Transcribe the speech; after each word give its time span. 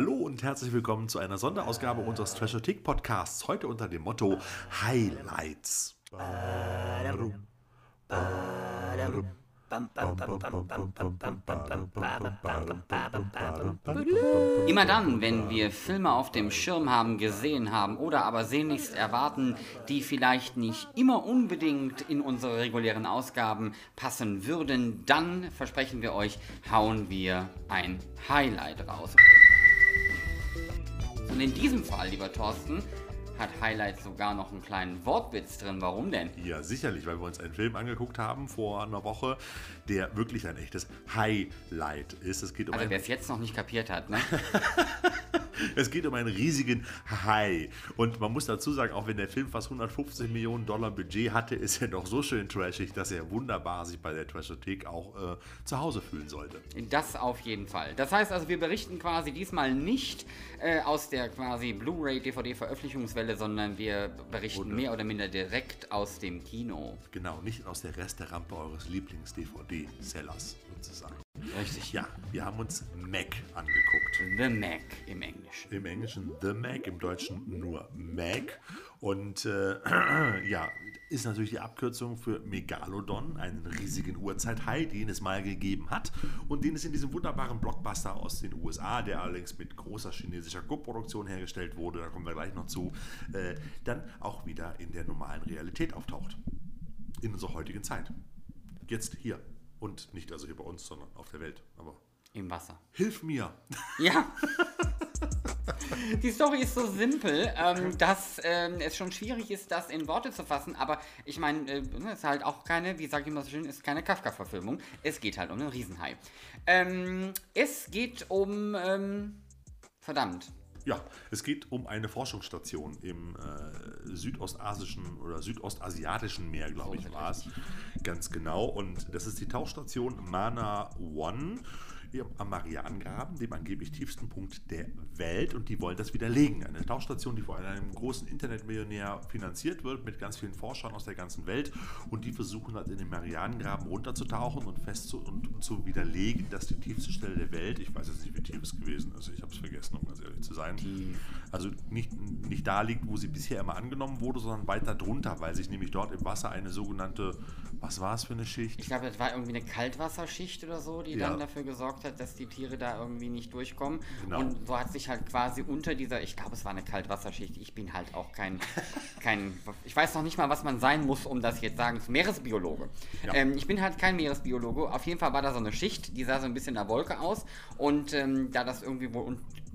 Hallo 0.00 0.14
und 0.14 0.42
herzlich 0.42 0.72
willkommen 0.72 1.10
zu 1.10 1.18
einer 1.18 1.36
Sonderausgabe 1.36 2.00
unseres 2.00 2.32
Trashotik 2.32 2.82
Podcasts. 2.82 3.46
Heute 3.48 3.68
unter 3.68 3.86
dem 3.86 4.00
Motto 4.00 4.38
Highlights. 4.82 5.94
Immer 14.66 14.86
dann, 14.86 15.20
wenn 15.20 15.50
wir 15.50 15.70
Filme 15.70 16.10
auf 16.10 16.32
dem 16.32 16.50
Schirm 16.50 16.88
haben, 16.88 17.18
gesehen 17.18 17.70
haben 17.70 17.98
oder 17.98 18.24
aber 18.24 18.44
sehnlichst 18.44 18.94
erwarten, 18.94 19.54
die 19.90 20.00
vielleicht 20.00 20.56
nicht 20.56 20.88
immer 20.96 21.26
unbedingt 21.26 22.00
in 22.08 22.22
unsere 22.22 22.56
regulären 22.56 23.04
Ausgaben 23.04 23.74
passen 23.96 24.46
würden, 24.46 25.04
dann 25.04 25.50
versprechen 25.50 26.00
wir 26.00 26.14
euch, 26.14 26.38
hauen 26.72 27.10
wir 27.10 27.50
ein 27.68 27.98
Highlight 28.30 28.88
raus. 28.88 29.14
Und 31.30 31.40
in 31.40 31.54
diesem 31.54 31.84
Fall, 31.84 32.08
lieber 32.08 32.32
Thorsten, 32.32 32.82
hat 33.38 33.48
Highlight 33.60 34.00
sogar 34.00 34.34
noch 34.34 34.52
einen 34.52 34.62
kleinen 34.62 35.04
Wortwitz 35.06 35.58
drin. 35.58 35.80
Warum 35.80 36.10
denn? 36.10 36.30
Ja, 36.44 36.62
sicherlich, 36.62 37.06
weil 37.06 37.18
wir 37.18 37.26
uns 37.26 37.40
einen 37.40 37.54
Film 37.54 37.74
angeguckt 37.76 38.18
haben 38.18 38.48
vor 38.48 38.82
einer 38.82 39.02
Woche, 39.04 39.38
der 39.88 40.14
wirklich 40.16 40.46
ein 40.46 40.56
echtes 40.58 40.86
Highlight 41.14 42.12
ist. 42.22 42.42
Es 42.42 42.52
geht 42.52 42.68
um 42.68 42.74
also 42.74 42.90
wer 42.90 42.98
es 42.98 43.06
jetzt 43.06 43.28
noch 43.28 43.38
nicht 43.38 43.54
kapiert 43.54 43.88
hat, 43.90 44.10
ne? 44.10 44.18
es 45.76 45.90
geht 45.90 46.04
um 46.06 46.14
einen 46.14 46.28
riesigen 46.28 46.84
Hai. 47.24 47.70
Und 47.96 48.20
man 48.20 48.32
muss 48.32 48.46
dazu 48.46 48.72
sagen, 48.72 48.92
auch 48.92 49.06
wenn 49.06 49.16
der 49.16 49.28
Film 49.28 49.48
fast 49.48 49.68
150 49.68 50.30
Millionen 50.30 50.66
Dollar 50.66 50.90
Budget 50.90 51.32
hatte, 51.32 51.54
ist 51.54 51.80
er 51.80 51.88
doch 51.88 52.06
so 52.06 52.22
schön 52.22 52.48
trashig, 52.48 52.92
dass 52.92 53.10
er 53.10 53.30
wunderbar 53.30 53.86
sich 53.86 53.98
bei 53.98 54.12
der 54.12 54.26
Trashothek 54.26 54.86
auch 54.86 55.16
äh, 55.16 55.36
zu 55.64 55.78
Hause 55.78 56.02
fühlen 56.02 56.28
sollte. 56.28 56.60
Das 56.90 57.16
auf 57.16 57.40
jeden 57.40 57.68
Fall. 57.68 57.94
Das 57.96 58.12
heißt 58.12 58.32
also, 58.32 58.48
wir 58.48 58.60
berichten 58.60 58.98
quasi 58.98 59.32
diesmal 59.32 59.74
nicht 59.74 60.26
äh, 60.60 60.80
aus 60.80 61.08
der 61.08 61.28
quasi 61.30 61.72
Blu-ray 61.72 62.20
DVD 62.20 62.54
Veröffentlichungswelle 62.54 63.30
Stelle, 63.30 63.36
sondern 63.36 63.78
wir 63.78 64.08
berichten 64.30 64.60
oder 64.60 64.74
mehr 64.74 64.92
oder 64.92 65.04
minder 65.04 65.28
direkt 65.28 65.90
aus 65.92 66.18
dem 66.18 66.42
Kino. 66.42 66.96
Genau, 67.12 67.40
nicht 67.42 67.66
aus 67.66 67.82
der 67.82 67.96
Resterampe 67.96 68.56
eures 68.56 68.88
Lieblings-DVD-Sellers 68.88 70.56
sozusagen. 70.74 71.16
Richtig. 71.58 71.92
Ja, 71.92 72.06
wir 72.32 72.44
haben 72.44 72.58
uns 72.58 72.84
Mac 72.96 73.36
angeguckt. 73.54 74.20
The 74.38 74.48
Mac 74.48 74.82
im 75.06 75.22
Englischen. 75.22 75.72
Im 75.72 75.86
Englischen 75.86 76.32
The 76.42 76.52
Mac, 76.52 76.86
im 76.86 76.98
Deutschen 76.98 77.58
nur 77.58 77.88
Mac. 77.94 78.60
Und 79.00 79.44
äh, 79.46 79.78
ja, 80.48 80.68
ist 81.10 81.24
natürlich 81.24 81.50
die 81.50 81.58
Abkürzung 81.58 82.16
für 82.16 82.38
Megalodon, 82.40 83.36
einen 83.36 83.66
riesigen 83.66 84.16
Urzeit-Hai, 84.16 84.84
den 84.84 85.08
es 85.08 85.20
mal 85.20 85.42
gegeben 85.42 85.90
hat 85.90 86.12
und 86.48 86.64
den 86.64 86.76
es 86.76 86.84
in 86.84 86.92
diesem 86.92 87.12
wunderbaren 87.12 87.60
Blockbuster 87.60 88.14
aus 88.14 88.40
den 88.40 88.54
USA, 88.54 89.02
der 89.02 89.20
allerdings 89.20 89.58
mit 89.58 89.76
großer 89.76 90.12
chinesischer 90.12 90.62
Co-Produktion 90.62 91.26
hergestellt 91.26 91.76
wurde, 91.76 91.98
da 91.98 92.08
kommen 92.08 92.26
wir 92.26 92.34
gleich 92.34 92.54
noch 92.54 92.66
zu, 92.66 92.92
äh, 93.32 93.56
dann 93.84 94.04
auch 94.20 94.46
wieder 94.46 94.78
in 94.78 94.92
der 94.92 95.04
normalen 95.04 95.42
Realität 95.42 95.94
auftaucht. 95.94 96.36
In 97.22 97.32
unserer 97.32 97.54
heutigen 97.54 97.82
Zeit. 97.82 98.12
Jetzt 98.86 99.16
hier. 99.16 99.40
Und 99.80 100.12
nicht 100.14 100.30
also 100.30 100.46
hier 100.46 100.56
bei 100.56 100.64
uns, 100.64 100.86
sondern 100.86 101.08
auf 101.16 101.30
der 101.30 101.40
Welt. 101.40 101.62
Aber 101.76 101.96
im 102.32 102.50
Wasser. 102.50 102.78
Hilf 102.92 103.22
mir. 103.22 103.52
Ja. 103.98 104.32
Die 106.22 106.30
Story 106.30 106.62
ist 106.62 106.74
so 106.74 106.86
simpel, 106.86 107.52
ähm, 107.56 107.96
dass 107.98 108.40
ähm, 108.42 108.80
es 108.80 108.96
schon 108.96 109.12
schwierig 109.12 109.50
ist, 109.50 109.70
das 109.70 109.90
in 109.90 110.06
Worte 110.08 110.30
zu 110.30 110.44
fassen. 110.44 110.74
Aber 110.76 111.00
ich 111.24 111.38
meine, 111.38 111.70
äh, 111.70 111.78
es 111.78 112.18
ist 112.18 112.24
halt 112.24 112.44
auch 112.44 112.64
keine, 112.64 112.98
wie 112.98 113.06
sage 113.06 113.28
ich 113.28 113.34
mal 113.34 113.42
so 113.42 113.50
schön, 113.50 113.64
ist 113.64 113.82
keine 113.82 114.02
Kafka-Verfilmung. 114.02 114.78
Es 115.02 115.20
geht 115.20 115.38
halt 115.38 115.50
um 115.50 115.60
einen 115.60 115.68
Riesenhai. 115.68 116.16
Ähm, 116.66 117.32
es 117.54 117.90
geht 117.90 118.26
um, 118.28 118.74
ähm, 118.74 119.42
verdammt, 120.00 120.50
ja, 120.84 121.02
es 121.30 121.44
geht 121.44 121.70
um 121.70 121.86
eine 121.86 122.08
Forschungsstation 122.08 122.96
im 123.02 123.36
äh, 123.36 124.14
südostasischen 124.14 125.18
oder 125.18 125.42
südostasiatischen 125.42 126.50
Meer, 126.50 126.70
glaube 126.70 126.96
ich, 126.96 127.12
war 127.12 127.30
es. 127.30 127.48
Ganz 128.02 128.30
genau. 128.30 128.64
Und 128.64 129.12
das 129.14 129.26
ist 129.26 129.40
die 129.40 129.48
Tauchstation 129.48 130.30
Mana 130.30 130.90
One 130.98 131.60
am 132.38 132.50
Marianengraben, 132.50 133.38
dem 133.38 133.52
angeblich 133.52 133.92
tiefsten 133.92 134.28
Punkt 134.28 134.70
der 134.70 134.86
Welt. 135.16 135.54
Und 135.54 135.68
die 135.68 135.80
wollen 135.80 135.96
das 135.96 136.12
widerlegen. 136.14 136.64
Eine 136.64 136.84
Tauchstation, 136.84 137.36
die 137.36 137.42
von 137.42 137.56
einem 137.56 137.94
großen 137.94 138.28
Internetmillionär 138.28 139.20
finanziert 139.28 139.84
wird, 139.84 140.04
mit 140.04 140.18
ganz 140.18 140.38
vielen 140.38 140.54
Forschern 140.54 140.92
aus 140.92 141.04
der 141.04 141.14
ganzen 141.14 141.46
Welt. 141.46 141.72
Und 142.10 142.24
die 142.24 142.32
versuchen 142.32 142.74
halt 142.74 142.88
in 142.88 142.98
den 142.98 143.08
Marianengraben 143.08 143.86
runterzutauchen 143.86 144.66
und 144.66 144.78
fest 144.78 145.08
zu, 145.08 145.18
und, 145.18 145.52
und 145.54 145.64
zu 145.64 145.84
widerlegen, 145.86 146.46
dass 146.50 146.66
die 146.66 146.76
tiefste 146.76 147.12
Stelle 147.12 147.36
der 147.36 147.52
Welt, 147.52 147.78
ich 147.78 147.94
weiß 147.94 148.08
jetzt 148.08 148.24
nicht, 148.24 148.36
wie 148.36 148.42
tief 148.42 148.62
es 148.62 148.78
gewesen 148.78 149.12
ist, 149.18 149.28
ich 149.28 149.42
habe 149.42 149.52
es 149.52 149.58
vergessen, 149.58 149.96
um 149.96 150.06
ganz 150.06 150.20
ehrlich 150.20 150.40
zu 150.40 150.54
sein, 150.54 150.76
also 151.52 151.70
nicht, 151.90 152.12
nicht 152.48 152.66
da 152.66 152.82
liegt, 152.82 153.06
wo 153.06 153.16
sie 153.16 153.28
bisher 153.28 153.60
immer 153.60 153.76
angenommen 153.76 154.20
wurde, 154.20 154.40
sondern 154.40 154.66
weiter 154.66 154.94
drunter, 154.94 155.40
weil 155.40 155.54
sich 155.54 155.68
nämlich 155.70 155.90
dort 155.90 156.12
im 156.12 156.24
Wasser 156.24 156.50
eine 156.50 156.70
sogenannte, 156.70 157.36
was 157.80 158.00
war 158.00 158.14
es 158.14 158.24
für 158.24 158.34
eine 158.34 158.46
Schicht? 158.46 158.78
Ich 158.78 158.86
glaube, 158.86 159.06
das 159.06 159.18
war 159.18 159.32
irgendwie 159.32 159.50
eine 159.50 159.62
Kaltwasserschicht 159.62 160.64
oder 160.64 160.80
so, 160.80 161.02
die 161.02 161.12
ja. 161.12 161.28
dann 161.28 161.38
dafür 161.38 161.62
gesorgt 161.62 161.99
gesorgt 162.00 162.04
hat, 162.04 162.20
dass 162.20 162.34
die 162.34 162.46
Tiere 162.46 162.78
da 162.78 162.98
irgendwie 162.98 163.28
nicht 163.28 163.52
durchkommen. 163.52 164.00
Genau. 164.24 164.40
Und 164.40 164.66
so 164.66 164.78
hat 164.78 164.92
sich 164.92 165.08
halt 165.08 165.26
quasi 165.26 165.62
unter 165.62 165.94
dieser, 165.94 166.22
ich 166.22 166.36
glaube, 166.36 166.54
es 166.54 166.64
war 166.64 166.72
eine 166.72 166.82
Kaltwasserschicht. 166.82 167.56
Ich 167.58 167.74
bin 167.74 167.92
halt 167.92 168.14
auch 168.14 168.32
kein, 168.32 168.60
kein, 169.20 169.58
ich 169.84 169.94
weiß 169.94 170.14
noch 170.14 170.22
nicht 170.22 170.38
mal, 170.38 170.48
was 170.48 170.64
man 170.64 170.80
sein 170.80 171.06
muss, 171.06 171.26
um 171.26 171.40
das 171.40 171.60
jetzt 171.60 171.76
sagen 171.76 172.00
zu. 172.00 172.10
Meeresbiologe. 172.10 172.88
Ja. 173.24 173.34
Ähm, 173.34 173.56
ich 173.56 173.66
bin 173.66 173.80
halt 173.80 173.98
kein 173.98 174.16
Meeresbiologe. 174.16 174.90
Auf 174.92 175.06
jeden 175.06 175.18
Fall 175.18 175.32
war 175.32 175.42
da 175.42 175.52
so 175.52 175.58
eine 175.58 175.72
Schicht, 175.72 176.16
die 176.16 176.24
sah 176.24 176.40
so 176.40 176.46
ein 176.46 176.54
bisschen 176.54 176.70
in 176.70 176.82
der 176.82 176.88
Wolke 176.88 177.20
aus. 177.20 177.44
Und 177.76 178.12
ähm, 178.12 178.50
da 178.52 178.64
das 178.64 178.82
irgendwie 178.82 179.12
wohl 179.12 179.24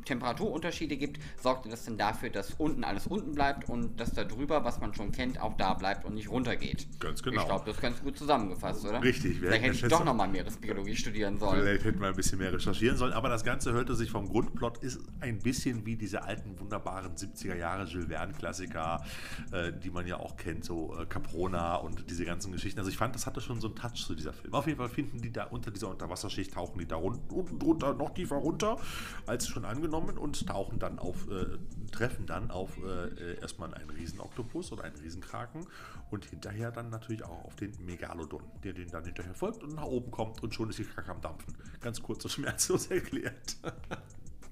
Temperaturunterschiede 0.06 0.98
gibt, 0.98 1.20
sorgte 1.42 1.70
das 1.70 1.86
dann 1.86 1.98
dafür, 1.98 2.30
dass 2.30 2.52
unten 2.58 2.84
alles 2.84 3.08
unten 3.08 3.34
bleibt 3.34 3.70
und 3.70 4.00
dass 4.00 4.14
da 4.14 4.24
drüber, 4.24 4.64
was 4.64 4.80
man 4.80 4.94
schon 4.94 5.12
kennt, 5.12 5.40
auch 5.42 5.58
da 5.58 5.74
bleibt 5.74 6.06
und 6.06 6.16
nicht 6.16 6.30
runtergeht. 6.30 6.88
Ganz 7.00 7.22
genau. 7.22 7.42
Ich 7.42 7.48
glaube, 7.48 7.66
das 7.66 7.76
ist 7.76 7.82
ganz 7.82 8.02
gut 8.02 8.18
zusammengefasst, 8.18 8.86
oder? 8.86 9.02
Richtig. 9.02 9.40
Vielleicht 9.40 9.64
hätte 9.64 9.76
ich 9.76 9.82
doch 9.84 10.06
nochmal 10.06 10.28
Meeresbiologie 10.28 10.96
studieren 10.96 11.38
sollen. 11.38 11.62
Vielleicht 11.62 11.86
hätten 11.86 12.00
wir 12.00 12.08
ein 12.08 12.16
bisschen 12.16 12.40
mehr 12.40 12.54
recherchieren 12.54 12.98
sollen, 12.98 13.14
aber 13.14 13.30
das 13.30 13.44
Ganze 13.44 13.74
hörte 13.74 13.96
sich 13.96 14.12
vom 14.12 14.28
Grundplot 14.30 14.78
ist 14.80 15.00
ein 15.20 15.40
bisschen 15.40 15.86
wie 15.86 15.96
diese 15.96 16.24
alten, 16.24 16.60
wunderbaren 16.60 17.16
70er 17.16 17.56
Jahre 17.56 17.86
Jules 17.86 18.08
Verne-Klassiker, 18.08 19.04
äh, 19.52 19.72
die 19.74 19.90
man 19.90 20.08
ja 20.08 20.18
auch 20.18 20.38
kennt, 20.38 20.64
so 20.64 20.96
äh, 20.98 21.06
Caprona 21.06 21.76
und 21.78 22.10
diese 22.10 22.26
ganzen 22.26 22.52
Geschichten. 22.52 22.80
Also 22.80 22.92
ich 22.92 22.98
fand, 22.98 23.16
das 23.16 23.26
hatte 23.26 23.42
schon 23.42 23.62
so 23.62 23.68
einen 23.68 23.76
Touch 23.76 24.06
zu 24.06 24.16
dieser 24.16 24.34
Film. 24.34 24.54
Auf 24.54 24.68
jeden 24.68 24.78
Fall 24.78 24.90
finden 24.90 25.22
die 25.22 25.32
da 25.32 25.46
unter 25.46 25.72
dieser 25.72 25.90
Unterwasserschicht, 25.90 26.54
tauchen 26.54 26.80
die 26.80 26.88
da 26.88 26.98
unten 26.98 27.60
drunter, 27.60 27.94
noch 27.94 28.14
tiefer 28.14 28.36
runter, 28.36 28.78
als 29.26 29.48
schon 29.48 29.66
angenommen 29.66 29.95
genommen 29.96 30.18
und 30.18 30.48
tauchen 30.48 30.80
dann 30.80 31.00
auf, 31.00 31.28
äh, 31.30 31.58
treffen 31.92 32.26
dann 32.26 32.52
auf 32.52 32.72
äh, 32.84 33.40
erstmal 33.40 33.74
einen 33.74 33.90
Riesenoktopus 33.90 34.72
oder 34.72 34.84
einen 34.84 34.96
Riesenkraken 34.96 35.66
und 36.12 36.26
hinterher 36.26 36.72
dann 36.72 36.90
natürlich 36.90 37.24
auch 37.24 37.46
auf 37.46 37.56
den 37.56 37.74
Megalodon, 37.86 38.44
der 38.64 38.74
den 38.74 38.90
dann 38.90 39.06
hinterher 39.06 39.34
folgt 39.34 39.64
und 39.64 39.76
nach 39.76 39.86
oben 39.86 40.12
kommt 40.12 40.44
und 40.44 40.54
schon 40.54 40.70
ist 40.70 40.80
die 40.80 40.84
Krake 40.84 41.12
am 41.12 41.22
Dampfen. 41.22 41.56
Ganz 41.82 42.02
kurz 42.02 42.24
und 42.26 42.32
schmerzlos 42.32 42.88
erklärt. 42.88 43.58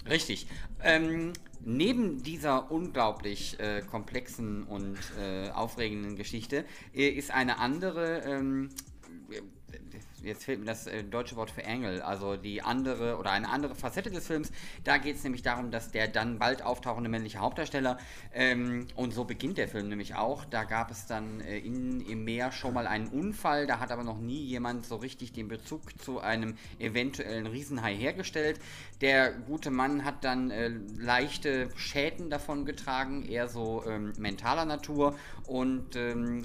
Richtig. 0.10 0.48
Ähm, 0.82 1.32
neben 1.62 2.24
dieser 2.24 2.70
unglaublich 2.72 3.58
äh, 3.60 3.82
komplexen 3.82 4.64
und 4.64 4.98
äh, 5.18 5.50
aufregenden 5.50 6.18
Geschichte 6.18 6.66
äh, 6.94 7.08
ist 7.08 7.32
eine 7.32 7.58
andere 7.60 8.20
ähm, 8.26 8.70
jetzt 10.24 10.46
fehlt 10.46 10.60
mir 10.60 10.66
das 10.66 10.88
äh, 10.88 11.04
deutsche 11.04 11.36
Wort 11.36 11.52
für 11.52 11.64
Engel, 11.64 12.02
also 12.02 12.36
die 12.36 12.62
andere 12.62 13.18
oder 13.18 13.32
eine 13.32 13.50
andere 13.50 13.76
Facette 13.76 14.10
des 14.10 14.28
Films. 14.28 14.52
Da 14.84 14.98
geht 14.98 15.18
es 15.18 15.24
nämlich 15.24 15.42
darum, 15.42 15.72
dass 15.72 15.92
der 15.92 16.08
dann 16.08 16.40
bald 16.40 16.62
auftauchende 16.62 17.10
männliche 17.10 17.40
Hauptdarsteller, 17.40 17.98
ähm, 18.34 18.88
und 18.96 19.14
so 19.14 19.26
beginnt 19.26 19.58
der 19.58 19.68
Film 19.68 19.90
nämlich 19.90 20.16
auch, 20.16 20.46
da 20.46 20.64
gab 20.64 20.92
es 20.92 21.06
dann 21.06 21.42
äh, 21.42 21.58
in, 21.58 22.02
im 22.02 22.24
Meer 22.24 22.52
schon 22.52 22.74
mal 22.74 22.88
einen 22.88 23.08
Unfall, 23.08 23.68
da 23.68 23.80
hat 23.80 23.92
aber 23.92 24.04
noch 24.04 24.20
nie 24.20 24.44
jemand 24.44 24.86
so 24.86 24.96
richtig 24.96 25.34
den 25.34 25.48
Bezug 25.48 26.02
zu 26.02 26.20
einem 26.20 26.56
eventuellen 26.80 27.48
Riesenhai 27.48 27.96
hergestellt. 27.96 28.60
Der 29.02 29.34
gute 29.34 29.70
Mann 29.70 30.06
hat 30.06 30.24
dann 30.24 30.50
äh, 30.52 30.70
leichte 30.98 31.70
Schäden 31.76 32.30
davon 32.30 32.66
getragen, 32.66 33.26
eher 33.26 33.48
so 33.48 33.84
ähm, 33.86 34.14
mentaler 34.18 34.66
Natur. 34.66 35.16
Und 35.46 35.98
ähm, 35.98 36.44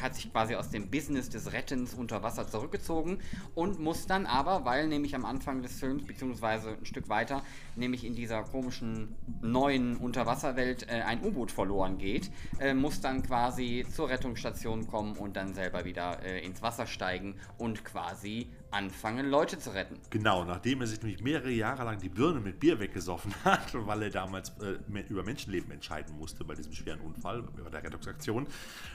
hat 0.00 0.14
sich 0.16 0.32
quasi 0.32 0.56
aus 0.56 0.70
dem 0.70 0.90
Business 0.90 1.30
des 1.30 1.52
Rettens 1.52 1.94
unter 1.94 2.22
Wasser 2.22 2.48
zurückgezogen 2.48 3.19
und 3.54 3.78
muss 3.78 4.06
dann 4.06 4.26
aber, 4.26 4.64
weil 4.64 4.88
nämlich 4.88 5.14
am 5.14 5.24
Anfang 5.24 5.62
des 5.62 5.78
Films, 5.78 6.04
beziehungsweise 6.04 6.76
ein 6.78 6.86
Stück 6.86 7.08
weiter, 7.08 7.42
nämlich 7.76 8.04
in 8.04 8.14
dieser 8.14 8.42
komischen 8.42 9.14
neuen 9.42 9.96
Unterwasserwelt 9.96 10.88
äh, 10.88 11.02
ein 11.02 11.24
U-Boot 11.24 11.50
verloren 11.50 11.98
geht, 11.98 12.30
äh, 12.58 12.74
muss 12.74 13.00
dann 13.00 13.22
quasi 13.22 13.86
zur 13.92 14.08
Rettungsstation 14.08 14.86
kommen 14.86 15.16
und 15.16 15.36
dann 15.36 15.54
selber 15.54 15.84
wieder 15.84 16.22
äh, 16.24 16.44
ins 16.44 16.62
Wasser 16.62 16.86
steigen 16.86 17.36
und 17.58 17.84
quasi 17.84 18.48
anfangen, 18.70 19.28
Leute 19.28 19.58
zu 19.58 19.70
retten. 19.70 19.98
Genau, 20.10 20.44
nachdem 20.44 20.80
er 20.80 20.86
sich 20.86 21.02
nämlich 21.02 21.22
mehrere 21.22 21.50
Jahre 21.50 21.84
lang 21.84 21.98
die 21.98 22.08
Birne 22.08 22.40
mit 22.40 22.60
Bier 22.60 22.78
weggesoffen 22.80 23.34
hat, 23.44 23.74
weil 23.74 24.02
er 24.02 24.10
damals 24.10 24.50
äh, 24.60 24.78
über 25.08 25.22
Menschenleben 25.22 25.70
entscheiden 25.70 26.16
musste 26.16 26.44
bei 26.44 26.54
diesem 26.54 26.72
schweren 26.72 27.00
Unfall, 27.00 27.42
bei 27.42 27.70
der 27.70 27.82
Rettungsaktion, 27.82 28.46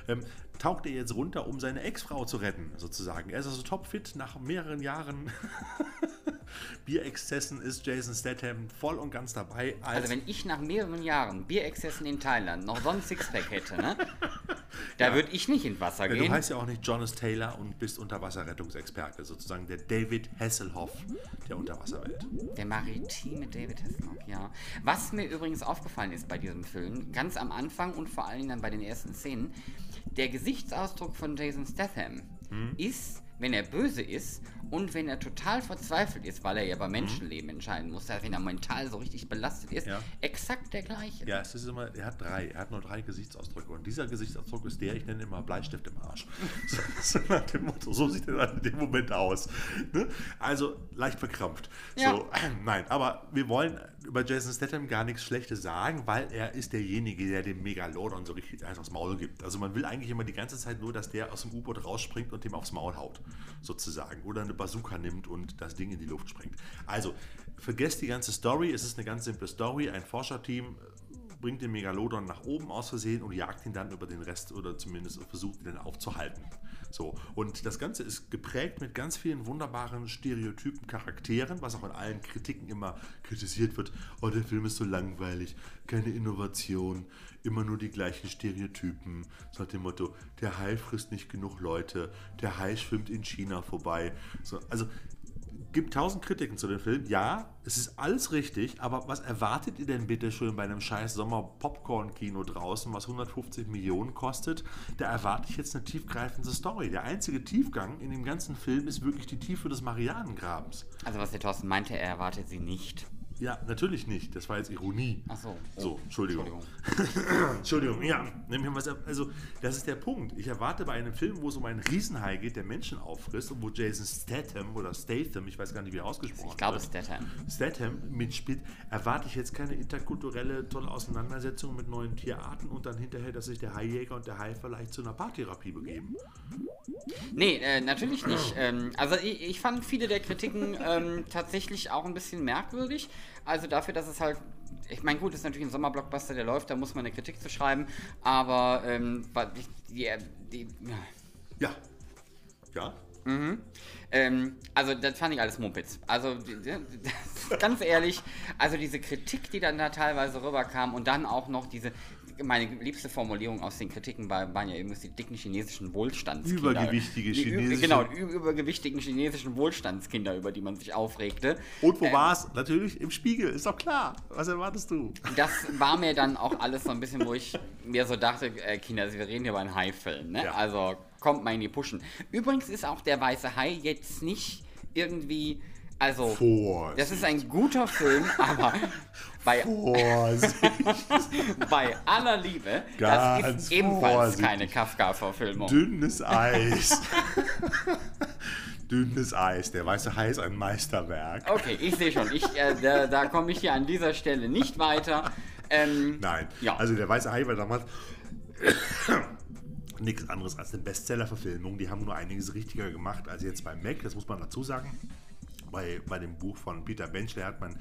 ähm, 0.07 0.21
taucht 0.59 0.85
er 0.85 0.93
jetzt 0.93 1.13
runter, 1.15 1.47
um 1.47 1.59
seine 1.59 1.81
Ex-Frau 1.81 2.25
zu 2.25 2.37
retten, 2.37 2.71
sozusagen. 2.77 3.29
Er 3.29 3.39
ist 3.39 3.47
also 3.47 3.61
topfit 3.61 4.15
nach 4.15 4.39
mehreren 4.39 4.81
Jahren 4.81 5.31
Bierexzessen 6.85 7.61
ist 7.61 7.85
Jason 7.85 8.13
Statham 8.13 8.69
voll 8.69 8.95
und 8.95 9.11
ganz 9.11 9.33
dabei. 9.33 9.75
Als 9.81 10.03
also 10.03 10.09
wenn 10.09 10.21
ich 10.25 10.45
nach 10.45 10.59
mehreren 10.59 11.03
Jahren 11.03 11.43
Bierexzessen 11.45 12.05
in 12.05 12.19
Thailand 12.19 12.65
noch 12.65 12.81
so 12.81 12.89
ein 12.89 13.01
Sixpack 13.01 13.51
hätte, 13.51 13.75
ne? 13.77 13.97
Da 14.97 15.09
ja. 15.09 15.15
würde 15.15 15.29
ich 15.31 15.47
nicht 15.47 15.65
ins 15.65 15.79
Wasser 15.79 16.07
gehen. 16.07 16.19
Du 16.19 16.29
heißt 16.29 16.49
ja 16.49 16.57
auch 16.57 16.65
nicht 16.65 16.85
Jonas 16.85 17.13
Taylor 17.13 17.59
und 17.59 17.77
bist 17.79 17.99
Unterwasserrettungsexperte, 17.99 19.25
sozusagen 19.25 19.67
der 19.67 19.77
David 19.77 20.29
Hasselhoff 20.39 20.91
der 21.49 21.57
Unterwasserwelt. 21.57 22.25
Der 22.57 22.65
maritime 22.65 23.47
David 23.47 23.83
Hasselhoff, 23.83 24.17
ja. 24.27 24.51
Was 24.83 25.11
mir 25.11 25.25
übrigens 25.25 25.63
aufgefallen 25.63 26.11
ist 26.11 26.27
bei 26.27 26.37
diesem 26.37 26.63
Film, 26.63 27.11
ganz 27.11 27.35
am 27.35 27.51
Anfang 27.51 27.93
und 27.93 28.09
vor 28.09 28.27
allen 28.27 28.37
Dingen 28.37 28.49
dann 28.49 28.61
bei 28.61 28.69
den 28.69 28.81
ersten 28.81 29.13
Szenen, 29.13 29.53
der 30.17 30.29
Gesichtsausdruck 30.29 31.15
von 31.15 31.35
Jason 31.35 31.65
Statham 31.65 32.21
hm? 32.49 32.73
ist 32.77 33.21
wenn 33.39 33.53
er 33.53 33.63
böse 33.63 34.01
ist 34.01 34.41
und 34.71 34.93
wenn 34.93 35.07
er 35.07 35.19
total 35.19 35.61
verzweifelt 35.61 36.25
ist, 36.25 36.43
weil 36.43 36.57
er 36.57 36.63
ja 36.63 36.75
bei 36.75 36.87
mhm. 36.87 36.93
Menschenleben 36.93 37.49
entscheiden 37.49 37.91
muss, 37.91 38.07
wenn 38.09 38.33
er 38.33 38.39
mental 38.39 38.89
so 38.89 38.97
richtig 38.97 39.29
belastet 39.29 39.71
ist, 39.71 39.87
ja. 39.87 40.01
exakt 40.21 40.73
der 40.73 40.81
gleiche. 40.81 41.27
Ja, 41.27 41.41
es 41.41 41.53
ist 41.53 41.67
immer, 41.67 41.93
er 41.95 42.05
hat 42.05 42.21
drei, 42.21 42.47
er 42.47 42.61
hat 42.61 42.71
nur 42.71 42.81
drei 42.81 43.01
Gesichtsausdrücke 43.01 43.71
und 43.71 43.85
dieser 43.85 44.07
Gesichtsausdruck 44.07 44.65
ist 44.65 44.81
der, 44.81 44.95
ich 44.95 45.05
nenne 45.05 45.23
immer 45.23 45.41
Bleistift 45.41 45.87
im 45.87 45.97
Arsch. 46.01 46.25
so, 47.01 47.19
nach 47.29 47.41
dem 47.41 47.65
Motto, 47.65 47.93
so 47.93 48.09
sieht 48.09 48.27
er 48.27 48.53
in 48.53 48.61
dem 48.61 48.77
Moment 48.77 49.11
aus. 49.11 49.47
Ne? 49.93 50.07
Also 50.39 50.77
leicht 50.95 51.19
verkrampft. 51.19 51.69
Ja. 51.95 52.11
So, 52.11 52.29
nein, 52.65 52.85
aber 52.89 53.27
wir 53.31 53.47
wollen 53.47 53.79
über 54.05 54.25
Jason 54.25 54.53
Statham 54.53 54.87
gar 54.87 55.03
nichts 55.03 55.23
Schlechtes 55.23 55.61
sagen, 55.61 56.03
weil 56.05 56.31
er 56.31 56.53
ist 56.53 56.73
derjenige, 56.73 57.27
der 57.27 57.43
dem 57.43 57.63
Megalodon 57.63 58.25
so 58.25 58.33
richtig 58.33 58.65
eins 58.65 58.77
aufs 58.77 58.91
Maul 58.91 59.17
gibt. 59.17 59.43
Also 59.43 59.57
man 59.57 59.73
will 59.75 59.85
eigentlich 59.85 60.09
immer 60.09 60.23
die 60.23 60.33
ganze 60.33 60.57
Zeit 60.57 60.79
nur, 60.79 60.93
dass 60.93 61.09
der 61.09 61.31
aus 61.33 61.41
dem 61.41 61.51
U-Boot 61.53 61.83
rausspringt 61.83 62.31
und 62.33 62.43
dem 62.43 62.53
aufs 62.53 62.71
Maul 62.71 62.95
haut 62.95 63.19
sozusagen. 63.61 64.21
Oder 64.23 64.41
eine 64.41 64.53
Bazooka 64.53 64.97
nimmt 64.97 65.27
und 65.27 65.59
das 65.61 65.75
Ding 65.75 65.91
in 65.91 65.99
die 65.99 66.05
Luft 66.05 66.29
sprengt. 66.29 66.55
Also, 66.85 67.13
vergesst 67.57 68.01
die 68.01 68.07
ganze 68.07 68.31
Story. 68.31 68.71
Es 68.71 68.83
ist 68.83 68.97
eine 68.97 69.05
ganz 69.05 69.25
simple 69.25 69.47
Story. 69.47 69.89
Ein 69.89 70.03
Forscherteam 70.03 70.65
äh, 70.65 71.15
bringt 71.41 71.61
den 71.61 71.71
Megalodon 71.71 72.25
nach 72.25 72.43
oben 72.43 72.71
aus 72.71 72.89
Versehen 72.89 73.21
und 73.21 73.33
jagt 73.33 73.65
ihn 73.65 73.73
dann 73.73 73.91
über 73.91 74.07
den 74.07 74.21
Rest 74.21 74.51
oder 74.51 74.77
zumindest 74.77 75.21
versucht 75.23 75.59
ihn 75.59 75.65
dann 75.65 75.77
aufzuhalten. 75.77 76.43
So, 76.95 77.13
und 77.35 77.65
das 77.65 77.77
Ganze 77.77 78.03
ist 78.03 78.31
geprägt 78.31 78.79
mit 78.79 78.95
ganz 78.95 79.17
vielen 79.17 79.45
wunderbaren 79.45 80.07
Stereotypen 80.07 80.87
Charakteren, 80.87 81.61
was 81.61 81.75
auch 81.75 81.83
in 81.83 81.91
allen 81.91 82.21
Kritiken 82.21 82.69
immer 82.69 82.97
kritisiert 83.21 83.75
wird. 83.75 83.91
Oh, 84.21 84.29
der 84.29 84.45
Film 84.45 84.63
ist 84.63 84.77
so 84.77 84.85
langweilig, 84.85 85.57
keine 85.87 86.07
Innovation, 86.11 87.05
immer 87.43 87.65
nur 87.65 87.77
die 87.77 87.89
gleichen 87.89 88.29
Stereotypen. 88.29 89.27
So 89.51 89.63
nach 89.63 89.69
dem 89.69 89.81
Motto, 89.81 90.15
der 90.39 90.57
Hai 90.57 90.77
frisst 90.77 91.11
nicht 91.11 91.27
genug 91.27 91.59
Leute, 91.59 92.13
der 92.39 92.59
Hai 92.59 92.77
schwimmt 92.77 93.09
in 93.09 93.25
China 93.25 93.61
vorbei. 93.61 94.13
So, 94.41 94.61
also 94.69 94.87
gibt 95.75 95.93
tausend 95.93 96.23
Kritiken 96.23 96.57
zu 96.57 96.67
dem 96.67 96.79
Film. 96.79 97.05
Ja, 97.05 97.49
es 97.65 97.77
ist 97.77 97.99
alles 97.99 98.31
richtig, 98.31 98.81
aber 98.81 99.09
was 99.09 99.19
erwartet 99.19 99.77
ihr 99.77 99.85
denn 99.85 100.07
bitte 100.07 100.31
schön 100.31 100.55
bei 100.55 100.63
einem 100.63 100.79
scheiß 100.79 101.13
Sommer-Popcorn-Kino 101.15 102.43
draußen, 102.43 102.93
was 102.93 103.07
150 103.07 103.67
Millionen 103.67 104.13
kostet? 104.13 104.63
Da 104.97 105.11
erwarte 105.11 105.49
ich 105.49 105.57
jetzt 105.57 105.75
eine 105.75 105.83
tiefgreifende 105.83 106.49
Story. 106.51 106.89
Der 106.89 107.03
einzige 107.03 107.43
Tiefgang 107.43 107.99
in 107.99 108.09
dem 108.09 108.23
ganzen 108.23 108.55
Film 108.55 108.87
ist 108.87 109.03
wirklich 109.03 109.27
die 109.27 109.37
Tiefe 109.37 109.67
des 109.67 109.81
Marianengrabens. 109.81 110.85
Also 111.03 111.19
was 111.19 111.31
der 111.31 111.41
Thorsten 111.41 111.67
meinte, 111.67 111.99
er 111.99 112.07
erwartet 112.07 112.47
sie 112.47 112.59
nicht. 112.59 113.05
Ja, 113.39 113.59
natürlich 113.67 114.07
nicht. 114.07 114.35
Das 114.35 114.47
war 114.47 114.57
jetzt 114.57 114.69
Ironie. 114.69 115.23
Ach 115.27 115.35
so. 115.35 115.57
So, 115.75 115.99
Entschuldigung. 116.03 116.45
Entschuldigung. 116.45 117.55
Entschuldigung, 117.57 118.03
ja. 118.03 118.31
Also, 119.05 119.29
das 119.61 119.77
ist 119.77 119.87
der 119.87 119.95
Punkt. 119.95 120.37
Ich 120.37 120.47
erwarte 120.47 120.85
bei 120.85 120.93
einem 120.93 121.13
Film, 121.13 121.41
wo 121.41 121.49
es 121.49 121.57
um 121.57 121.65
einen 121.65 121.81
Riesenhai 121.81 122.37
geht, 122.37 122.55
der 122.55 122.63
Menschen 122.63 122.97
auffrisst 122.97 123.51
und 123.51 123.61
wo 123.61 123.69
Jason 123.69 124.05
Statham 124.05 124.75
oder 124.75 124.93
Statham, 124.93 125.47
ich 125.47 125.59
weiß 125.59 125.73
gar 125.73 125.81
nicht, 125.81 125.93
wie 125.93 125.97
er 125.97 126.05
ausgesprochen 126.05 126.45
wird. 126.45 126.53
Ich 126.53 126.57
glaube 126.57 126.79
Statham. 126.79 127.25
Statham 127.49 127.97
mitspielt, 128.09 128.61
erwarte 128.89 129.27
ich 129.27 129.35
jetzt 129.35 129.53
keine 129.53 129.73
interkulturelle, 129.73 130.69
tolle 130.69 130.89
Auseinandersetzung 130.89 131.75
mit 131.75 131.89
neuen 131.89 132.15
Tierarten 132.15 132.69
und 132.69 132.85
dann 132.85 132.97
hinterher, 132.97 133.31
dass 133.31 133.45
sich 133.45 133.59
der 133.59 133.73
Haijäger 133.73 134.15
und 134.15 134.27
der 134.27 134.37
Hai 134.37 134.55
vielleicht 134.55 134.93
zu 134.93 135.01
einer 135.01 135.13
Paartherapie 135.13 135.71
begeben. 135.71 136.15
Nee, 137.33 137.57
äh, 137.57 137.81
natürlich 137.81 138.25
nicht. 138.25 138.53
Ähm, 138.57 138.91
also 138.97 139.15
ich, 139.15 139.41
ich, 139.41 139.59
fand 139.59 139.83
viele 139.83 140.07
der 140.07 140.19
Kritiken 140.19 140.77
ähm, 140.83 141.25
tatsächlich 141.29 141.91
auch 141.91 142.05
ein 142.05 142.13
bisschen 142.13 142.43
merkwürdig. 142.43 143.09
Also 143.43 143.67
dafür, 143.67 143.93
dass 143.93 144.07
es 144.07 144.19
halt, 144.19 144.37
ich 144.89 145.03
meine, 145.03 145.19
gut, 145.19 145.33
ist 145.33 145.43
natürlich 145.43 145.67
ein 145.67 145.71
Sommerblockbuster, 145.71 146.33
der 146.33 146.43
läuft, 146.43 146.69
da 146.69 146.75
muss 146.75 146.95
man 146.95 147.05
eine 147.05 147.13
Kritik 147.13 147.41
zu 147.41 147.49
schreiben, 147.49 147.87
aber 148.21 148.83
ähm, 148.85 149.25
die, 149.89 150.07
die, 150.51 150.67
ja. 151.59 151.75
Ja. 152.73 152.93
Mhm. 153.25 153.61
Ähm, 154.11 154.55
also 154.75 154.93
das 154.93 155.17
fand 155.17 155.33
ich 155.33 155.41
alles 155.41 155.57
Mumpitz. 155.57 155.99
Also 156.05 156.37
ganz 157.59 157.81
ehrlich, 157.81 158.21
also 158.57 158.77
diese 158.77 158.99
Kritik, 158.99 159.49
die 159.49 159.59
dann 159.59 159.77
da 159.77 159.89
teilweise 159.89 160.43
rüberkam 160.43 160.93
und 160.93 161.07
dann 161.07 161.25
auch 161.25 161.47
noch 161.47 161.65
diese, 161.65 161.91
meine 162.43 162.65
liebste 162.81 163.09
Formulierung 163.09 163.61
aus 163.61 163.77
den 163.77 163.89
Kritiken 163.89 164.29
war, 164.29 164.53
waren 164.53 164.69
ja 164.69 164.77
übrigens 164.77 165.01
die 165.01 165.09
dicken 165.09 165.35
chinesischen 165.35 165.93
Wohlstandskinder. 165.93 166.71
Übergewichtige 166.71 167.31
chinesische. 167.31 167.81
Genau, 167.81 168.03
die 168.03 168.17
übergewichtigen 168.17 168.99
chinesischen 168.99 169.55
Wohlstandskinder, 169.55 170.35
über 170.35 170.51
die 170.51 170.61
man 170.61 170.75
sich 170.75 170.93
aufregte. 170.93 171.57
Und 171.81 171.99
wo 172.01 172.05
ähm, 172.05 172.13
war 172.13 172.33
es? 172.33 172.47
Natürlich 172.53 172.99
im 172.99 173.11
Spiegel, 173.11 173.49
ist 173.49 173.65
doch 173.65 173.77
klar. 173.77 174.15
Was 174.29 174.47
erwartest 174.47 174.91
du? 174.91 175.13
Das 175.35 175.51
war 175.79 175.97
mir 175.97 176.13
dann 176.13 176.37
auch 176.37 176.59
alles 176.59 176.83
so 176.83 176.91
ein 176.91 176.99
bisschen, 176.99 177.25
wo 177.25 177.33
ich 177.33 177.57
mir 177.85 178.05
so 178.05 178.15
dachte, 178.15 178.47
äh, 178.47 178.77
Kinder, 178.77 179.11
wir 179.11 179.27
reden 179.27 179.43
hier 179.43 179.51
über 179.51 179.59
einen 179.59 179.75
Hai-Film. 179.75 180.31
Ne? 180.31 180.45
Ja. 180.45 180.53
Also 180.53 180.95
kommt 181.19 181.43
mal 181.43 181.53
in 181.53 181.61
die 181.61 181.69
Pushen. 181.69 182.01
Übrigens 182.31 182.69
ist 182.69 182.85
auch 182.85 183.01
der 183.01 183.19
weiße 183.19 183.55
Hai 183.55 183.69
jetzt 183.69 184.21
nicht 184.21 184.63
irgendwie 184.93 185.61
also, 185.97 186.35
Vorsicht. 186.35 186.99
das 186.99 187.11
ist 187.11 187.23
ein 187.23 187.47
guter 187.47 187.87
Film, 187.87 188.25
aber 188.37 188.73
bei, 189.45 189.63
bei 191.69 191.95
aller 192.05 192.37
Liebe, 192.37 192.83
Ganz 192.97 193.45
das 193.45 193.55
ist 193.63 193.71
ebenfalls 193.71 194.13
vorsichtig. 194.13 194.45
keine 194.45 194.67
Kafka-Verfilmung. 194.67 195.67
Dünnes 195.67 196.21
Eis. 196.21 197.01
Dünnes 198.91 199.33
Eis. 199.33 199.71
Der 199.71 199.85
weiße 199.85 200.15
Hai 200.15 200.29
ist 200.29 200.39
ein 200.39 200.55
Meisterwerk. 200.55 201.49
Okay, 201.49 201.77
ich 201.79 201.95
sehe 201.95 202.11
schon. 202.11 202.31
Ich, 202.33 202.43
äh, 202.57 202.75
da, 202.81 203.07
da 203.07 203.27
komme 203.27 203.51
ich 203.51 203.59
hier 203.59 203.73
an 203.73 203.85
dieser 203.85 204.13
Stelle 204.13 204.49
nicht 204.49 204.77
weiter. 204.77 205.31
Ähm, 205.69 206.19
Nein. 206.19 206.47
Ja. 206.61 206.75
Also 206.75 206.95
der 206.95 207.07
weiße 207.07 207.31
Hai 207.31 207.47
war 207.47 207.55
damals 207.55 207.83
nichts 209.99 210.29
anderes 210.29 210.59
als 210.59 210.73
eine 210.73 210.83
Bestseller-Verfilmung. 210.83 211.77
Die 211.77 211.89
haben 211.89 212.03
nur 212.03 212.15
einiges 212.15 212.53
richtiger 212.53 212.91
gemacht 212.91 213.29
als 213.29 213.43
jetzt 213.43 213.63
bei 213.63 213.75
Mac, 213.75 214.03
das 214.03 214.13
muss 214.13 214.27
man 214.27 214.39
dazu 214.39 214.61
sagen 214.61 214.99
bei, 215.75 216.01
bei 216.07 216.19
dem 216.19 216.37
Buch 216.37 216.55
von 216.55 216.85
Peter 216.85 217.05
Benchley 217.05 217.43
hat 217.43 217.59
man 217.59 217.77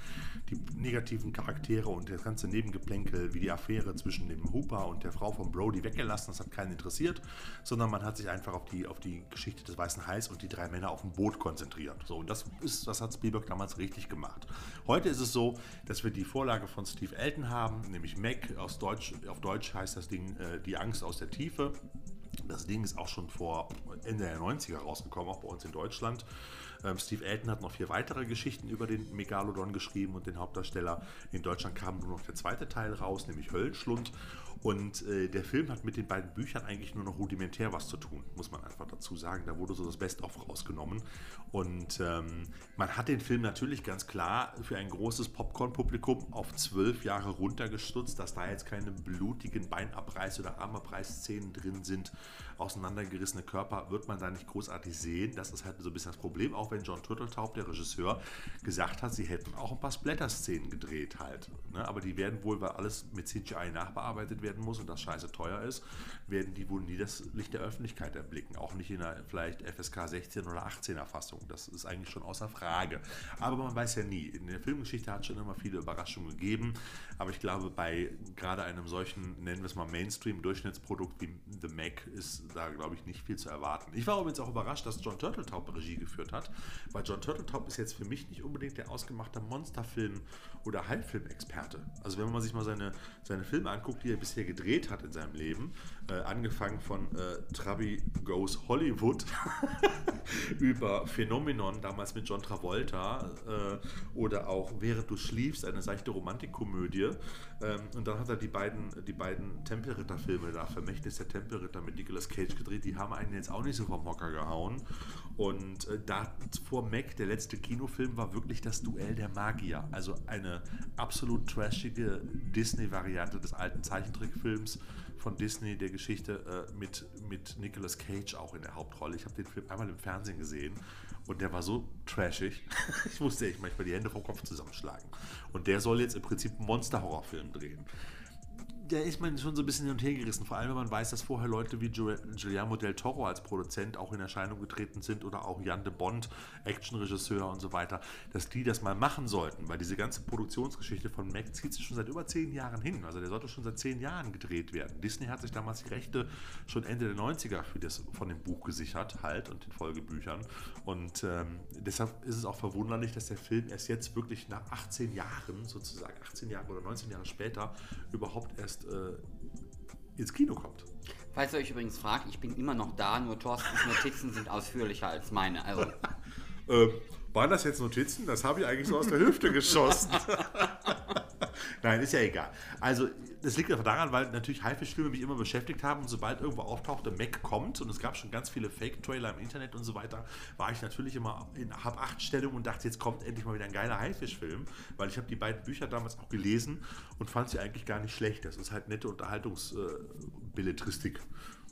die 0.50 0.60
negativen 0.76 1.32
Charaktere 1.32 1.88
und 1.88 2.10
das 2.10 2.24
ganze 2.24 2.48
Nebengeplänkel 2.48 3.32
wie 3.34 3.38
die 3.38 3.52
Affäre 3.52 3.94
zwischen 3.94 4.28
dem 4.28 4.52
Hooper 4.52 4.88
und 4.88 5.04
der 5.04 5.12
Frau 5.12 5.30
von 5.30 5.52
Brody 5.52 5.84
weggelassen. 5.84 6.32
Das 6.32 6.40
hat 6.40 6.50
keinen 6.50 6.72
interessiert, 6.72 7.22
sondern 7.62 7.90
man 7.90 8.02
hat 8.02 8.16
sich 8.16 8.28
einfach 8.28 8.52
auf 8.52 8.64
die, 8.64 8.88
auf 8.88 8.98
die 8.98 9.22
Geschichte 9.30 9.62
des 9.62 9.78
Weißen 9.78 10.08
Hais 10.08 10.26
und 10.26 10.42
die 10.42 10.48
drei 10.48 10.68
Männer 10.68 10.90
auf 10.90 11.02
dem 11.02 11.12
Boot 11.12 11.38
konzentriert. 11.38 11.96
So, 12.04 12.16
und 12.16 12.28
das, 12.28 12.44
ist, 12.62 12.88
das 12.88 13.00
hat 13.00 13.14
Spielberg 13.14 13.46
damals 13.46 13.78
richtig 13.78 14.08
gemacht. 14.08 14.44
Heute 14.88 15.08
ist 15.08 15.20
es 15.20 15.32
so, 15.32 15.54
dass 15.86 16.02
wir 16.02 16.10
die 16.10 16.24
Vorlage 16.24 16.66
von 16.66 16.86
Steve 16.86 17.16
Elton 17.16 17.48
haben, 17.48 17.82
nämlich 17.92 18.16
Mac. 18.16 18.56
Aus 18.56 18.80
Deutsch, 18.80 19.14
auf 19.28 19.40
Deutsch 19.40 19.72
heißt 19.72 19.96
das 19.96 20.08
Ding 20.08 20.36
äh, 20.38 20.60
Die 20.60 20.76
Angst 20.76 21.04
aus 21.04 21.18
der 21.18 21.30
Tiefe. 21.30 21.72
Das 22.48 22.66
Ding 22.66 22.84
ist 22.84 22.98
auch 22.98 23.08
schon 23.08 23.28
vor 23.28 23.68
Ende 24.04 24.24
der 24.24 24.38
90er 24.38 24.78
rausgekommen, 24.78 25.28
auch 25.30 25.40
bei 25.40 25.48
uns 25.48 25.64
in 25.64 25.72
Deutschland. 25.72 26.24
Ähm, 26.84 26.98
Steve 26.98 27.24
Elton 27.24 27.50
hat 27.50 27.62
noch 27.62 27.72
vier 27.72 27.88
weitere 27.88 28.26
Geschichten 28.26 28.68
über 28.68 28.86
den 28.86 29.10
Megalodon 29.14 29.72
geschrieben 29.72 30.14
und 30.14 30.26
den 30.26 30.38
Hauptdarsteller. 30.38 31.02
In 31.32 31.42
Deutschland 31.42 31.74
kam 31.74 31.98
nur 32.00 32.10
noch 32.10 32.22
der 32.22 32.34
zweite 32.34 32.68
Teil 32.68 32.92
raus, 32.92 33.26
nämlich 33.26 33.52
Höllenschlund. 33.52 34.12
Und 34.64 35.06
äh, 35.06 35.28
der 35.28 35.44
Film 35.44 35.70
hat 35.70 35.84
mit 35.84 35.98
den 35.98 36.08
beiden 36.08 36.32
Büchern 36.32 36.64
eigentlich 36.64 36.94
nur 36.94 37.04
noch 37.04 37.18
rudimentär 37.18 37.74
was 37.74 37.86
zu 37.86 37.98
tun, 37.98 38.24
muss 38.34 38.50
man 38.50 38.64
einfach 38.64 38.86
dazu 38.86 39.14
sagen. 39.14 39.42
Da 39.44 39.58
wurde 39.58 39.74
so 39.74 39.84
das 39.84 39.98
Best-of 39.98 40.48
rausgenommen. 40.48 41.02
Und 41.52 42.00
ähm, 42.00 42.44
man 42.78 42.96
hat 42.96 43.08
den 43.08 43.20
Film 43.20 43.42
natürlich 43.42 43.84
ganz 43.84 44.06
klar 44.06 44.54
für 44.62 44.78
ein 44.78 44.88
großes 44.88 45.28
Popcorn-Publikum 45.28 46.32
auf 46.32 46.56
zwölf 46.56 47.04
Jahre 47.04 47.28
runtergestutzt, 47.28 48.18
dass 48.18 48.32
da 48.32 48.48
jetzt 48.48 48.64
keine 48.64 48.90
blutigen 48.90 49.68
Beinabreiß- 49.68 50.40
oder 50.40 50.58
Armabreiß-Szenen 50.58 51.52
drin 51.52 51.84
sind. 51.84 52.10
Auseinandergerissene 52.56 53.42
Körper 53.42 53.90
wird 53.90 54.08
man 54.08 54.18
da 54.18 54.30
nicht 54.30 54.46
großartig 54.46 54.96
sehen. 54.96 55.34
Das 55.34 55.50
ist 55.50 55.66
halt 55.66 55.78
so 55.82 55.90
ein 55.90 55.92
bisschen 55.92 56.12
das 56.12 56.20
Problem, 56.20 56.54
auch 56.54 56.70
wenn 56.70 56.82
John 56.82 57.02
Turteltaub, 57.02 57.52
der 57.52 57.68
Regisseur, 57.68 58.22
gesagt 58.62 59.02
hat, 59.02 59.12
sie 59.12 59.24
hätten 59.24 59.54
auch 59.56 59.72
ein 59.72 59.80
paar 59.80 59.90
Splatter-Szenen 59.90 60.70
gedreht 60.70 61.18
halt. 61.18 61.50
Ne? 61.72 61.86
Aber 61.86 62.00
die 62.00 62.16
werden 62.16 62.42
wohl, 62.42 62.60
weil 62.62 62.70
alles 62.70 63.04
mit 63.12 63.28
CGI 63.28 63.70
nachbearbeitet 63.72 64.40
werden 64.40 64.53
muss 64.62 64.78
und 64.78 64.88
das 64.88 65.00
scheiße 65.00 65.32
teuer 65.32 65.62
ist, 65.62 65.82
werden 66.26 66.54
die 66.54 66.68
wohl 66.68 66.82
nie 66.82 66.96
das 66.96 67.24
Licht 67.34 67.54
der 67.54 67.60
Öffentlichkeit 67.60 68.16
erblicken. 68.16 68.56
Auch 68.56 68.74
nicht 68.74 68.90
in 68.90 69.02
einer 69.02 69.22
vielleicht 69.24 69.62
FSK 69.62 70.08
16 70.08 70.46
oder 70.46 70.66
18er 70.66 71.06
Fassung. 71.06 71.40
Das 71.48 71.68
ist 71.68 71.86
eigentlich 71.86 72.10
schon 72.10 72.22
außer 72.22 72.48
Frage. 72.48 73.00
Aber 73.40 73.56
man 73.56 73.74
weiß 73.74 73.96
ja 73.96 74.04
nie. 74.04 74.26
In 74.26 74.46
der 74.46 74.60
Filmgeschichte 74.60 75.10
hat 75.10 75.20
es 75.20 75.26
schon 75.26 75.38
immer 75.38 75.54
viele 75.54 75.78
Überraschungen 75.78 76.30
gegeben. 76.30 76.74
Aber 77.18 77.30
ich 77.30 77.40
glaube, 77.40 77.70
bei 77.70 78.10
gerade 78.36 78.62
einem 78.64 78.88
solchen, 78.88 79.42
nennen 79.42 79.60
wir 79.60 79.66
es 79.66 79.74
mal 79.74 79.86
Mainstream-Durchschnittsprodukt 79.86 81.20
wie 81.20 81.34
The 81.60 81.68
Mac, 81.68 82.06
ist 82.08 82.44
da, 82.54 82.68
glaube 82.70 82.94
ich, 82.94 83.06
nicht 83.06 83.24
viel 83.24 83.36
zu 83.36 83.48
erwarten. 83.48 83.92
Ich 83.94 84.06
war 84.06 84.20
übrigens 84.20 84.40
auch 84.40 84.48
überrascht, 84.48 84.86
dass 84.86 85.02
John 85.02 85.18
Turteltaub 85.18 85.74
Regie 85.74 85.96
geführt 85.96 86.32
hat, 86.32 86.50
weil 86.92 87.02
John 87.04 87.20
Turteltaub 87.20 87.68
ist 87.68 87.76
jetzt 87.76 87.94
für 87.94 88.04
mich 88.04 88.28
nicht 88.28 88.42
unbedingt 88.42 88.78
der 88.78 88.90
ausgemachte 88.90 89.40
Monsterfilm- 89.40 90.20
oder 90.64 90.88
Halbfilm-Experte. 90.88 91.80
Also 92.02 92.18
wenn 92.18 92.30
man 92.32 92.42
sich 92.42 92.54
mal 92.54 92.64
seine, 92.64 92.92
seine 93.22 93.44
Filme 93.44 93.70
anguckt, 93.70 94.02
die 94.02 94.12
er 94.12 94.16
bisher 94.34 94.44
gedreht 94.44 94.90
hat 94.90 95.04
in 95.04 95.12
seinem 95.12 95.32
Leben, 95.34 95.72
äh, 96.10 96.14
angefangen 96.14 96.80
von 96.80 97.06
äh, 97.14 97.40
Trabi 97.52 98.02
Goes 98.24 98.66
Hollywood 98.66 99.24
über 100.58 101.06
Phenomenon, 101.06 101.80
damals 101.80 102.16
mit 102.16 102.28
John 102.28 102.42
Travolta, 102.42 103.30
äh, 103.46 104.18
oder 104.18 104.48
auch 104.48 104.72
Während 104.80 105.08
du 105.08 105.16
schliefst, 105.16 105.64
eine 105.64 105.82
seichte 105.82 106.10
Romantikkomödie. 106.10 107.10
Ähm, 107.62 107.80
und 107.94 108.08
dann 108.08 108.18
hat 108.18 108.28
er 108.28 108.36
die 108.36 108.48
beiden, 108.48 108.90
die 109.06 109.12
beiden 109.12 109.64
Tempelritter-Filme 109.64 110.50
da, 110.50 110.66
Vermächtnis 110.66 111.16
der 111.18 111.28
Tempelritter 111.28 111.80
mit 111.80 111.94
Nicolas 111.94 112.28
Cage 112.28 112.56
gedreht, 112.56 112.84
die 112.84 112.96
haben 112.96 113.12
einen 113.12 113.34
jetzt 113.34 113.50
auch 113.50 113.62
nicht 113.62 113.76
so 113.76 113.84
vom 113.84 114.04
Hocker 114.04 114.32
gehauen. 114.32 114.82
Und 115.36 115.88
äh, 115.88 115.98
da 116.04 116.32
vor 116.68 116.88
Mac, 116.88 117.16
der 117.16 117.26
letzte 117.26 117.56
Kinofilm, 117.56 118.16
war 118.16 118.32
wirklich 118.34 118.60
das 118.60 118.82
Duell 118.82 119.14
der 119.14 119.28
Magier. 119.30 119.86
Also 119.90 120.14
eine 120.26 120.62
absolut 120.96 121.48
trashige 121.48 122.20
Disney-Variante 122.54 123.40
des 123.40 123.52
alten 123.52 123.82
Zeichentrickfilms 123.82 124.78
von 125.18 125.36
Disney, 125.36 125.76
der 125.76 125.90
Geschichte 125.90 126.66
äh, 126.70 126.72
mit, 126.78 127.04
mit 127.28 127.56
Nicolas 127.58 127.98
Cage 127.98 128.34
auch 128.34 128.54
in 128.54 128.62
der 128.62 128.74
Hauptrolle. 128.74 129.16
Ich 129.16 129.24
habe 129.24 129.34
den 129.34 129.46
Film 129.46 129.68
einmal 129.70 129.88
im 129.88 129.98
Fernsehen 129.98 130.38
gesehen 130.38 130.74
und 131.26 131.40
der 131.40 131.52
war 131.52 131.62
so 131.62 131.88
trashig. 132.06 132.62
ich 133.12 133.20
musste 133.20 133.48
echt 133.48 133.60
manchmal 133.60 133.86
die 133.86 133.94
Hände 133.94 134.10
vom 134.10 134.22
Kopf 134.22 134.42
zusammenschlagen. 134.42 135.08
Und 135.52 135.66
der 135.66 135.80
soll 135.80 136.00
jetzt 136.00 136.14
im 136.14 136.22
Prinzip 136.22 136.52
einen 136.58 136.66
Monster-Horrorfilm 136.66 137.52
drehen 137.52 137.84
da 138.88 138.98
ist 138.98 139.20
man 139.20 139.38
schon 139.38 139.56
so 139.56 139.62
ein 139.62 139.66
bisschen 139.66 139.86
hin 139.86 139.92
und 139.92 140.02
her 140.02 140.14
gerissen. 140.14 140.44
Vor 140.44 140.56
allem, 140.56 140.68
wenn 140.70 140.76
man 140.76 140.90
weiß, 140.90 141.10
dass 141.10 141.22
vorher 141.22 141.48
Leute 141.48 141.80
wie 141.80 141.90
Guillermo 141.90 142.76
del 142.76 142.94
Toro 142.94 143.26
als 143.26 143.42
Produzent 143.42 143.96
auch 143.96 144.12
in 144.12 144.20
Erscheinung 144.20 144.60
getreten 144.60 145.00
sind 145.00 145.24
oder 145.24 145.46
auch 145.46 145.60
Jan 145.62 145.84
de 145.84 145.92
Bond, 145.92 146.28
Actionregisseur 146.64 147.48
und 147.48 147.60
so 147.60 147.72
weiter, 147.72 148.00
dass 148.32 148.48
die 148.48 148.62
das 148.62 148.82
mal 148.82 148.94
machen 148.94 149.28
sollten, 149.28 149.68
weil 149.68 149.78
diese 149.78 149.96
ganze 149.96 150.20
Produktionsgeschichte 150.22 151.08
von 151.08 151.28
Mac 151.28 151.54
zieht 151.54 151.72
sich 151.72 151.86
schon 151.86 151.96
seit 151.96 152.08
über 152.08 152.26
zehn 152.26 152.52
Jahren 152.52 152.82
hin. 152.82 153.04
Also 153.04 153.20
der 153.20 153.28
sollte 153.28 153.48
schon 153.48 153.64
seit 153.64 153.78
zehn 153.78 154.00
Jahren 154.00 154.32
gedreht 154.32 154.72
werden. 154.72 155.00
Disney 155.00 155.26
hat 155.26 155.40
sich 155.40 155.50
damals 155.50 155.82
die 155.82 155.88
Rechte 155.88 156.28
schon 156.66 156.84
Ende 156.84 157.06
der 157.06 157.16
90er 157.16 157.62
für 157.62 157.78
das, 157.78 158.02
von 158.12 158.28
dem 158.28 158.40
Buch 158.40 158.64
gesichert, 158.64 159.22
halt, 159.22 159.48
und 159.48 159.64
den 159.64 159.72
Folgebüchern. 159.72 160.40
Und 160.84 161.24
ähm, 161.24 161.60
deshalb 161.80 162.24
ist 162.24 162.36
es 162.36 162.44
auch 162.44 162.56
verwunderlich, 162.56 163.12
dass 163.12 163.26
der 163.26 163.38
Film 163.38 163.68
erst 163.68 163.88
jetzt 163.88 164.14
wirklich 164.14 164.48
nach 164.48 164.70
18 164.70 165.14
Jahren, 165.14 165.64
sozusagen 165.64 166.14
18 166.22 166.50
Jahre 166.50 166.70
oder 166.72 166.82
19 166.82 167.10
Jahre 167.10 167.24
später, 167.24 167.74
überhaupt 168.12 168.58
erst 168.58 168.73
erst 168.74 168.84
äh, 168.84 170.20
ins 170.20 170.32
Kino 170.32 170.54
kommt. 170.54 170.84
Falls 171.32 171.52
ihr 171.52 171.58
euch 171.58 171.70
übrigens 171.70 171.98
fragt, 171.98 172.28
ich 172.28 172.38
bin 172.38 172.56
immer 172.56 172.74
noch 172.74 172.94
da, 172.96 173.18
nur 173.18 173.38
Thorstens 173.38 173.80
Notizen 173.86 174.32
sind 174.32 174.48
ausführlicher 174.48 175.08
als 175.08 175.32
meine. 175.32 175.64
Also. 175.64 175.86
ähm, 176.68 176.92
waren 177.32 177.50
das 177.50 177.64
jetzt 177.64 177.80
Notizen? 177.80 178.26
Das 178.26 178.44
habe 178.44 178.60
ich 178.60 178.66
eigentlich 178.66 178.86
so 178.86 178.98
aus 178.98 179.08
der 179.08 179.18
Hüfte 179.18 179.52
geschossen. 179.52 180.10
Nein, 181.82 182.00
ist 182.00 182.12
ja 182.12 182.20
egal. 182.20 182.50
Also, 182.80 183.08
das 183.42 183.56
liegt 183.56 183.70
einfach 183.70 183.84
daran, 183.84 184.12
weil 184.12 184.30
natürlich 184.30 184.62
Haifischfilme 184.62 185.10
mich 185.10 185.20
immer 185.20 185.34
beschäftigt 185.34 185.82
haben 185.82 186.02
und 186.02 186.08
sobald 186.08 186.40
irgendwo 186.40 186.62
auftauchte, 186.62 187.10
Mac 187.10 187.42
kommt 187.42 187.80
und 187.80 187.90
es 187.90 187.98
gab 187.98 188.16
schon 188.16 188.30
ganz 188.30 188.50
viele 188.50 188.70
Fake-Trailer 188.70 189.34
im 189.34 189.40
Internet 189.40 189.74
und 189.74 189.84
so 189.84 189.94
weiter, 189.94 190.24
war 190.56 190.72
ich 190.72 190.80
natürlich 190.82 191.16
immer 191.16 191.48
in 191.54 191.72
Hab-Acht-Stellung 191.84 192.54
und 192.54 192.66
dachte, 192.66 192.84
jetzt 192.84 192.98
kommt 192.98 193.24
endlich 193.24 193.44
mal 193.44 193.54
wieder 193.54 193.66
ein 193.66 193.72
geiler 193.72 193.98
Haifischfilm, 193.98 194.64
weil 194.96 195.08
ich 195.08 195.16
habe 195.16 195.26
die 195.26 195.36
beiden 195.36 195.62
Bücher 195.62 195.86
damals 195.86 196.18
auch 196.18 196.28
gelesen 196.28 196.82
und 197.18 197.30
fand 197.30 197.50
sie 197.50 197.58
eigentlich 197.58 197.84
gar 197.84 198.00
nicht 198.00 198.14
schlecht. 198.14 198.44
Das 198.44 198.56
ist 198.56 198.72
halt 198.72 198.88
nette 198.88 199.08
Unterhaltungsbilletristik. 199.08 201.18
Äh, 201.18 201.22